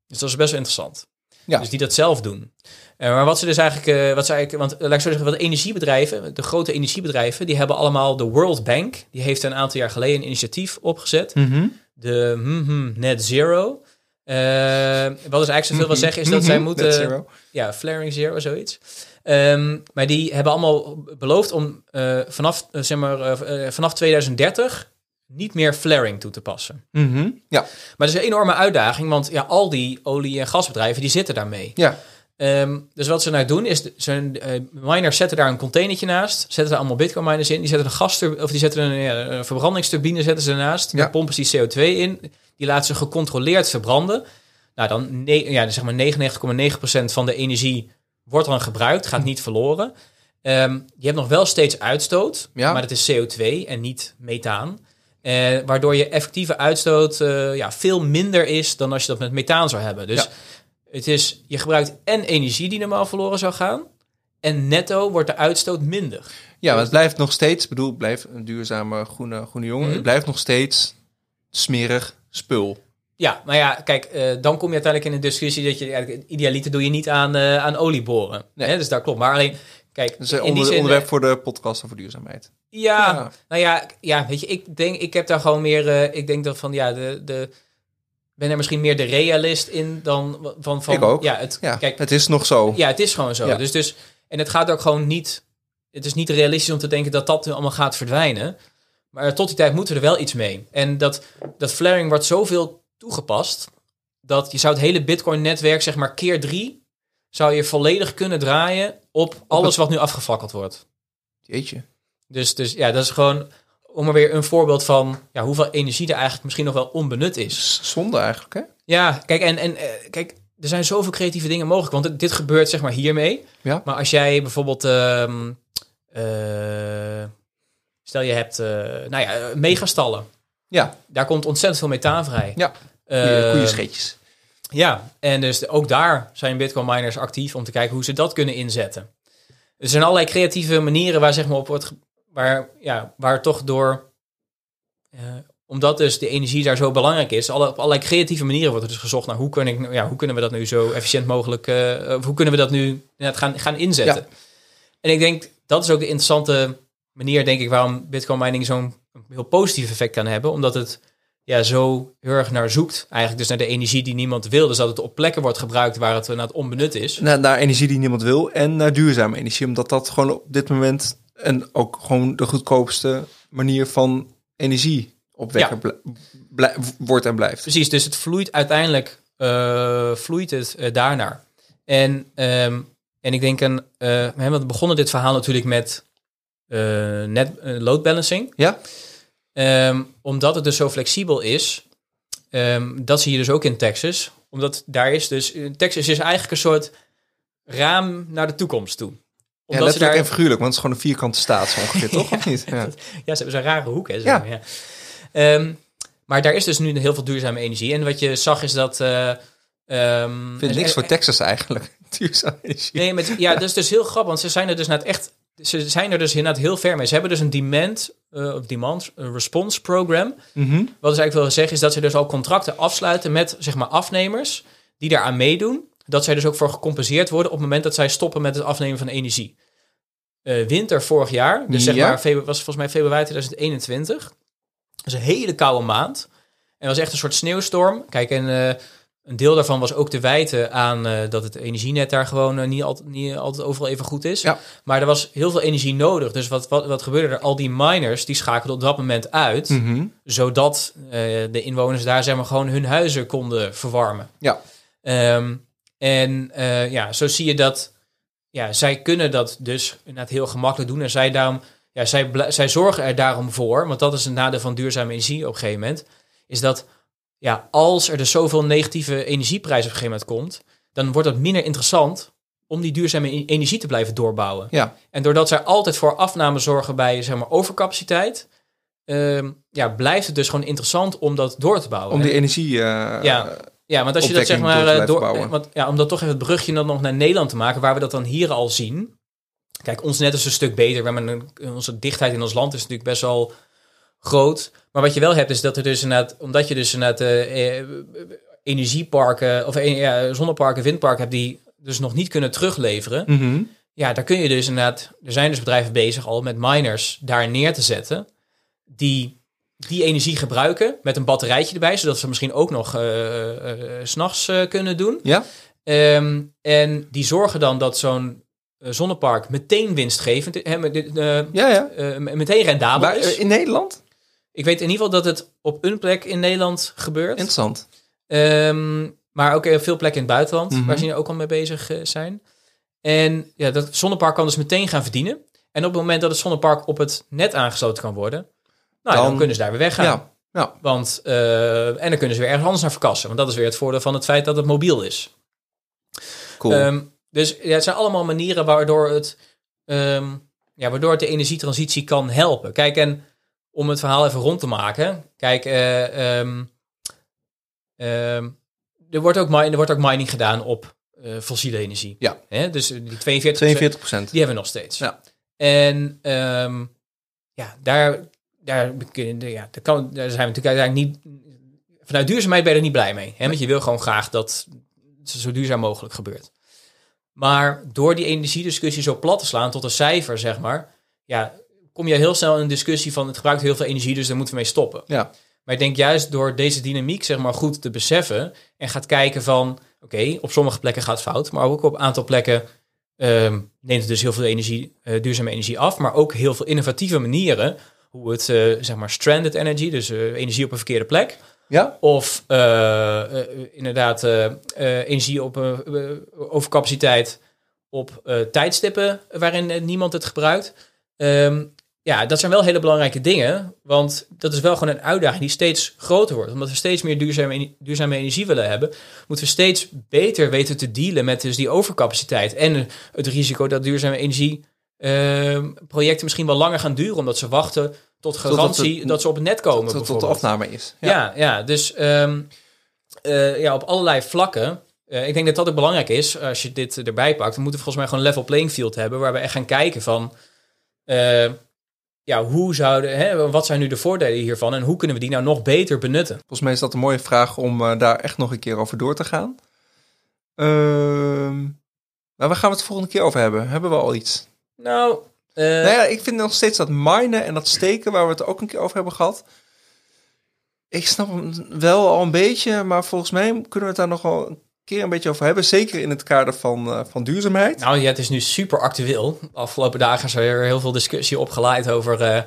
[0.07, 1.05] Dus dat is best wel interessant.
[1.45, 1.59] Ja.
[1.59, 2.51] Dus die dat zelf doen.
[2.97, 5.09] Eh, maar wat ze dus eigenlijk, eh, wat ze eigenlijk, want eh, laat ik zo
[5.09, 9.53] zeggen, wat energiebedrijven, de grote energiebedrijven, die hebben allemaal de World Bank, die heeft een
[9.53, 11.67] aantal jaar geleden een initiatief opgezet, Mhm.
[11.93, 13.81] de mhm, Net Zero.
[14.25, 16.47] Wat dus eigenlijk zoveel wil zeggen is dat Mhm.
[16.49, 18.79] zij moeten, ja, flaring zero, zoiets.
[19.23, 24.91] Ehm, maar die hebben allemaal beloofd om eh, vanaf, eh, zeg maar, eh, vanaf 2030
[25.27, 26.85] niet meer flaring toe te passen.
[26.91, 27.29] Mhm.
[27.49, 27.59] Ja.
[27.61, 31.35] Maar dat is een enorme uitdaging, want ja, al die olie- en gasbedrijven die zitten
[31.35, 31.71] daarmee.
[31.75, 31.99] Ja.
[32.37, 34.17] Ehm, dus wat ze nou doen is, eh,
[34.71, 37.93] miners zetten daar een containertje naast, zetten er allemaal bitcoin miners in, die zetten een
[37.93, 40.97] gas of die zetten een, ja, een verbrandingsturbine zetten ze ernaast, Ja.
[40.97, 42.19] daar pompen ze die CO2 in,
[42.57, 44.23] die laten ze gecontroleerd verbranden.
[44.75, 47.91] Nou, dan ja, zeg maar 99,9% van de energie
[48.23, 49.93] wordt dan gebruikt, gaat niet verloren.
[50.41, 52.71] Ehm, je hebt nog wel steeds uitstoot, Ja.
[52.73, 54.79] maar dat is CO2 en niet methaan.
[55.21, 59.31] Eh, waardoor je effectieve uitstoot eh, ja, veel minder is dan als je dat met
[59.31, 60.07] methaan zou hebben.
[60.07, 60.29] Dus Ja.
[60.91, 63.83] het is, je gebruikt en energie die normaal verloren zou gaan.
[64.39, 66.31] En netto wordt de uitstoot minder.
[66.59, 69.85] Ja, maar het blijft nog steeds, ik bedoel, het blijft een duurzame groene, groene jongen.
[69.85, 69.93] Mhm.
[69.93, 70.95] Het blijft nog steeds
[71.49, 72.77] smerig spul.
[73.15, 76.23] Ja, maar ja, kijk, eh, dan kom je uiteindelijk in een discussie dat je eigenlijk
[76.27, 78.45] idealiter doe je niet aan, eh, aan olie boren.
[78.55, 78.67] Nee.
[78.67, 79.19] Hè, dus dat klopt.
[79.19, 79.55] Maar alleen,
[79.91, 82.51] kijk, Dat is een in die onder, zin, onderwerp eh, voor de podcast over duurzaamheid.
[82.69, 83.31] Ja, Ja.
[83.47, 86.57] nou ja, ja, weet je, ik denk, ik heb daar gewoon meer, ik denk dat
[86.57, 87.49] van, ja, de, de,
[88.33, 91.23] ben er misschien meer de realist in dan van, van Ik ook.
[91.23, 92.73] Ja, het, Ja, kijk, het is nog zo.
[92.75, 93.57] ja, het is gewoon zo.
[93.57, 93.95] Dus, dus,
[94.27, 95.43] en het gaat ook gewoon niet,
[95.91, 98.57] het is niet realistisch om te denken dat dat nu allemaal gaat verdwijnen.
[99.09, 100.67] Maar tot die tijd moeten we er wel iets mee.
[100.71, 101.23] En dat,
[101.57, 103.67] dat flaring wordt zoveel toegepast,
[104.21, 106.85] dat je zou het hele Bitcoin-netwerk, zeg maar, keer drie,
[107.29, 110.87] zou je volledig kunnen draaien op alles wat nu afgefakkeld wordt.
[111.41, 111.83] Jeetje.
[112.27, 113.51] Dus, dus ja, dat is gewoon
[113.81, 117.37] om maar weer een voorbeeld van ja, hoeveel energie er eigenlijk misschien nog wel onbenut
[117.37, 117.79] is.
[117.81, 118.61] Zonde eigenlijk, hè?
[118.85, 121.91] Ja, kijk, en, en eh, kijk, er zijn zoveel creatieve dingen mogelijk.
[121.91, 123.45] Want dit, dit gebeurt zeg maar hiermee.
[123.61, 123.81] Ja.
[123.85, 124.83] Maar als jij bijvoorbeeld...
[124.83, 125.51] ehm,
[126.11, 127.23] eh,
[128.03, 128.67] stel je hebt, eh,
[129.09, 130.25] nou ja, megastallen.
[130.67, 132.53] Ja, Daar komt ontzettend veel methaan vrij.
[132.55, 132.71] ja.
[133.13, 134.17] Eh, Goeie, goeie scheetjes.
[134.69, 138.33] Ja, en dus ook daar zijn Bitcoin miners actief om te kijken hoe ze dat
[138.33, 139.09] kunnen inzetten.
[139.77, 141.91] Er zijn allerlei creatieve manieren waar zeg maar op wordt,
[142.31, 144.11] waar ja, waar toch door,
[145.09, 145.19] eh,
[145.65, 148.91] omdat dus de energie daar zo belangrijk is, alle, op allerlei creatieve manieren wordt er
[148.91, 151.67] dus gezocht naar hoe, kun ik, ja, hoe kunnen we dat nu zo efficiënt mogelijk,
[152.17, 154.27] of hoe kunnen we dat nu inderdaad gaan, gaan inzetten.
[155.01, 156.77] En ik denk dat is ook de interessante
[157.11, 158.93] manier, denk ik, waarom Bitcoin mining zo'n
[159.29, 160.99] heel positief effect kan hebben, omdat het
[161.43, 163.05] ja, zo heel erg naar zoekt.
[163.09, 164.67] Eigenlijk dus naar de energie die niemand wil.
[164.67, 167.19] Dus dat het op plekken wordt gebruikt waar het inderdaad onbenut is.
[167.19, 169.67] Naar, naar energie die niemand wil en naar duurzame energie.
[169.67, 175.79] Omdat dat gewoon op dit moment en ook gewoon de goedkoopste manier van energie opwekken
[176.55, 176.73] Ja.
[176.97, 177.61] wordt en blijft.
[177.61, 181.43] Precies, dus het vloeit uiteindelijk eh, vloeit het eh, daarnaar.
[181.85, 182.81] En, ehm,
[183.21, 186.05] en ik denk, een, eh, we hebben begonnen dit verhaal natuurlijk met
[187.27, 188.53] net load balancing.
[188.55, 188.79] Ja?
[189.53, 191.85] Ehm, omdat het dus zo flexibel is,
[192.49, 194.31] ehm, dat zie je dus ook in Texas.
[194.49, 196.91] Omdat daar is dus, in Texas is eigenlijk een soort
[197.65, 199.11] raam naar de toekomst toe.
[199.11, 199.15] Ja,
[199.65, 202.09] Omdat ze letterlijk daar, en figuurlijk, want het is gewoon een vierkante staat zo ongeveer,
[202.19, 202.31] toch?
[202.31, 202.63] Of niet?
[202.67, 202.87] Ja.
[203.25, 204.07] Ja, ze hebben zo'n rare hoek.
[204.07, 204.43] Hè, zo, Ja.
[204.47, 204.59] ja.
[205.31, 205.73] Ehm,
[206.25, 207.93] maar daar is dus nu heel veel duurzame energie.
[207.93, 208.99] En wat je zag is dat...
[208.99, 211.97] eh Ik vind niks en- voor Texas eigenlijk.
[212.17, 212.89] Duurzame energie.
[212.99, 215.31] Nee, met, ja, dat is dus heel grappig, want ze zijn er dus net echt,
[215.61, 217.05] ze zijn er dus inderdaad heel ver mee.
[217.05, 220.35] Ze hebben dus een demand, eh, of demand eh, response program.
[220.53, 220.75] Mhm.
[220.77, 223.87] Wat dus eigenlijk wil zeggen is dat ze dus al contracten afsluiten met zeg maar
[223.87, 224.63] afnemers
[224.97, 225.91] die daaraan meedoen.
[226.05, 228.63] Dat zij dus ook voor gecompenseerd worden op het moment dat zij stoppen met het
[228.63, 229.55] afnemen van energie.
[230.41, 234.33] Eh, winter vorig jaar, dus zeg maar febru- was volgens mij februari 2021.
[234.95, 236.27] Dat is een hele koude maand.
[236.77, 238.05] En dat was echt een soort sneeuwstorm.
[238.09, 238.77] Kijk, en
[239.23, 242.67] een deel daarvan was ook te wijten aan eh, dat het energienet daar gewoon eh,
[242.67, 244.41] niet, altijd, niet altijd overal even goed is.
[244.41, 244.59] Ja.
[244.83, 246.31] Maar er was heel veel energie nodig.
[246.31, 247.39] Dus wat, wat, wat gebeurde er?
[247.41, 250.05] Al die miners die schakelden op dat moment uit Mhm.
[250.23, 251.09] zodat eh,
[251.51, 254.29] de inwoners daar zeg maar gewoon hun huizen konden verwarmen.
[254.39, 254.61] Ja.
[255.01, 255.55] Ehm,
[255.97, 256.51] en
[256.89, 257.93] ja, zo zie je dat
[258.49, 261.01] ja, zij kunnen dat dus inderdaad heel gemakkelijk doen.
[261.01, 261.61] En zij, daarom,
[261.91, 265.47] ja, zij, zij zorgen er daarom voor, want dat is een nadeel van duurzame energie
[265.47, 266.05] op een gegeven moment,
[266.47, 266.85] is dat
[267.43, 270.63] ja, als er dus zoveel negatieve energieprijs op een gegeven moment komt,
[270.93, 272.33] dan wordt het minder interessant
[272.67, 274.67] om die duurzame e- energie te blijven doorbouwen.
[274.71, 274.95] Ja.
[275.09, 278.47] En doordat zij altijd voor afname zorgen bij zeg maar, overcapaciteit,
[279.05, 282.13] ehm, ja, blijft het dus gewoon interessant om dat door te bouwen.
[282.15, 282.77] Om die En- energie...
[282.81, 283.57] eh, Ja.
[283.85, 286.21] ja, want als je dat zeg maar door eh, door, want, ja, om dat toch
[286.21, 288.69] even het brugje dan nog naar Nederland te maken, waar we dat dan hier al
[288.69, 289.17] zien.
[289.83, 291.03] Kijk, ons net is een stuk beter.
[291.03, 293.51] We hebben een, onze dichtheid in ons land is natuurlijk best wel
[294.19, 294.71] groot.
[294.93, 297.83] Maar wat je wel hebt is dat er dus inderdaad, omdat je dus inderdaad eh,
[298.63, 303.23] energieparken of eh, ja, zonneparken, windparken hebt die dus nog niet kunnen terugleveren.
[303.27, 303.61] Mhm.
[303.93, 307.49] Ja, daar kun je dus inderdaad, er zijn dus bedrijven bezig al met miners daar
[307.49, 308.27] neer te zetten,
[308.83, 309.41] die
[309.87, 313.01] die energie gebruiken met een batterijtje erbij, zodat ze misschien ook nog eh,
[314.03, 315.19] s s'nachts kunnen doen.
[315.23, 315.43] Ja?
[315.83, 318.43] Ehm, en die zorgen dan dat zo'n
[318.79, 321.89] zonnepark meteen winstgevend, hè, met Ja, ja.
[322.19, 323.37] meteen rendabel is.
[323.37, 324.02] in Nederland?
[324.53, 327.29] Ik weet in ieder geval dat het op een plek in Nederland gebeurt.
[327.29, 327.87] Interessant.
[328.27, 330.85] Ehm, maar ook veel plekken in het buitenland, Mhm.
[330.85, 332.41] waar ze hier ook al mee bezig eh, zijn.
[333.01, 335.37] En ja, dat zonnepark kan dus meteen gaan verdienen.
[335.71, 338.47] En op het moment dat het zonnepark op het net aangesloten kan worden,
[339.03, 340.05] nou, dan, Dan- kunnen ze daar weer weggaan.
[340.05, 340.31] Ja.
[340.51, 340.73] Ja.
[340.81, 343.27] Want, eh, en dan kunnen ze weer ergens anders naar verkassen.
[343.27, 345.35] Want dat is weer het voordeel van het feit dat het mobiel is.
[346.57, 346.73] Cool.
[346.73, 349.37] Ehm, dus ja, het zijn allemaal manieren waardoor het,
[349.85, 350.25] ehm,
[350.75, 352.73] ja, waardoor het de energietransitie kan helpen.
[352.73, 353.23] Kijk, en
[353.73, 355.25] om het verhaal even rond te maken.
[355.37, 356.63] Kijk, eh, ehm,
[357.95, 358.49] ehm,
[359.09, 362.15] er, wordt ook, er wordt ook mining gedaan op eh, fossiele energie.
[362.19, 362.39] Ja.
[362.49, 362.69] Hè?
[362.69, 364.31] Dus die 42, 42 procent.
[364.31, 364.97] die hebben we nog steeds.
[364.97, 365.19] Ja.
[365.55, 366.85] En ehm,
[367.53, 368.19] ja, daar,
[368.59, 371.19] daar, ja, daar, kan, daar zijn we natuurlijk uiteindelijk niet...
[372.03, 373.33] Vanuit duurzaamheid ben je er niet blij mee.
[373.37, 373.47] Hè?
[373.47, 374.67] Want je wil gewoon graag dat
[375.19, 376.51] het zo duurzaam mogelijk gebeurt.
[377.31, 380.91] Maar door die energiediscussie zo plat te slaan tot een cijfer, zeg maar...
[381.25, 381.53] Ja,
[381.93, 384.35] kom je heel snel in een discussie van het gebruikt heel veel energie, dus daar
[384.35, 385.03] moeten we mee stoppen.
[385.05, 385.31] Ja.
[385.63, 389.43] Maar ik denk juist door deze dynamiek zeg maar goed te beseffen en gaat kijken
[389.43, 392.63] van oké, op sommige plekken gaat het fout, maar ook op een aantal plekken
[393.15, 396.65] ehm, neemt het dus heel veel energie, eh, duurzame energie af, maar ook heel veel
[396.65, 397.77] innovatieve manieren
[398.09, 401.37] hoe het eh, zeg maar stranded energy, dus eh, energie op een verkeerde plek,
[401.67, 401.97] Ja?
[401.99, 402.43] of
[403.71, 404.23] inderdaad
[405.05, 405.57] energie op
[406.35, 407.39] overcapaciteit
[407.89, 408.21] op
[408.51, 410.73] tijdstippen waarin niemand het gebruikt.
[411.17, 411.63] Ehm,
[412.03, 413.75] ja, dat zijn wel hele belangrijke dingen.
[413.83, 416.51] Want dat is wel gewoon een uitdaging die steeds groter wordt.
[416.51, 418.89] Omdat we steeds meer duurzame, duurzame energie willen hebben,
[419.27, 422.53] moeten we steeds beter weten te dealen met dus die overcapaciteit.
[422.53, 424.65] En het risico dat duurzame energie
[424.97, 429.27] uh, projecten misschien wel langer gaan duren, omdat ze wachten tot garantie dat, dat ze
[429.27, 429.93] op het net komen.
[429.93, 430.95] Tot, tot de afname is.
[430.99, 432.47] Ja, ja, ja dus um,
[433.21, 434.81] uh, ja, op allerlei vlakken.
[435.07, 436.39] Uh, ik denk dat dat ook belangrijk is.
[436.39, 438.95] Als je dit erbij pakt, dan moeten we volgens mij gewoon een level playing field
[438.95, 440.33] hebben, waar we echt gaan kijken van.
[442.25, 445.31] Ja, hoe zouden, hè, wat zijn nu de voordelen hiervan en hoe kunnen we die
[445.31, 446.35] nou nog beter benutten?
[446.35, 448.97] Volgens mij is dat een mooie vraag om uh, daar echt nog een keer over
[448.97, 449.55] door te gaan.
[450.55, 450.67] Uh,
[452.35, 453.69] nou, waar gaan we het de volgende keer over hebben?
[453.69, 454.47] Hebben we al iets?
[454.75, 455.17] Nou,
[455.53, 455.63] uh...
[455.63, 458.61] nou ja, ik vind nog steeds dat minen en dat steken, waar we het ook
[458.61, 459.43] een keer over hebben gehad.
[460.89, 464.21] Ik snap hem wel al een beetje, maar volgens mij kunnen we het daar nog
[464.21, 465.65] wel een keer een beetje over hebben.
[465.65, 467.79] Zeker in het kader van, uh, van duurzaamheid.
[467.79, 469.37] Nou ja, het is nu super actueel.
[469.41, 472.21] De afgelopen dagen is er heel veel discussie opgeleid over...
[472.21, 472.41] Uh,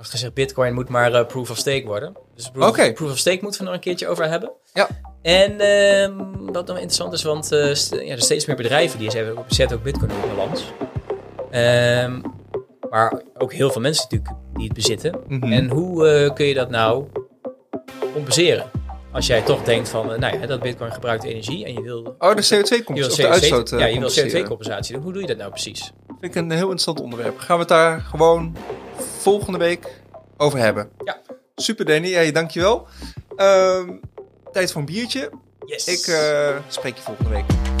[0.00, 2.16] gezegd, bitcoin moet maar uh, proof of stake worden.
[2.34, 2.92] Dus proof, okay.
[2.92, 4.52] proof of stake moeten we nog een keertje over hebben.
[4.72, 4.88] Ja.
[5.22, 9.10] En uh, wat nog interessant is, want ja, er steeds meer bedrijven die
[9.48, 10.72] zetten ook bitcoin op balans.
[11.52, 12.22] Um,
[12.90, 15.10] maar ook heel veel mensen natuurlijk die het bezitten.
[15.10, 15.34] Mhm.
[15.34, 15.52] Mm -hmm.
[15.52, 17.04] En hoe kun je dat nou
[18.12, 18.70] compenseren?
[19.12, 22.14] Als jij toch denkt van, uh, nou ja, dat bitcoin gebruikt energie en je wil...
[22.18, 25.02] Oh, de CO2-compensatie, of de uitstoot Ja, je wil CO2-compensatie doen.
[25.02, 25.92] Hoe doe je dat nou precies?
[26.06, 27.38] Vind ik een heel interessant onderwerp.
[27.38, 28.56] Gaan we het daar gewoon
[29.18, 30.00] volgende week
[30.36, 30.90] over hebben.
[31.04, 31.20] Ja.
[31.56, 32.12] Super, Danny.
[32.12, 32.86] Hey, dankjewel.
[33.36, 33.88] Uh,
[34.52, 35.30] tijd voor een biertje.
[35.66, 35.86] Yes.
[35.86, 37.77] Ik uh, spreek je volgende week.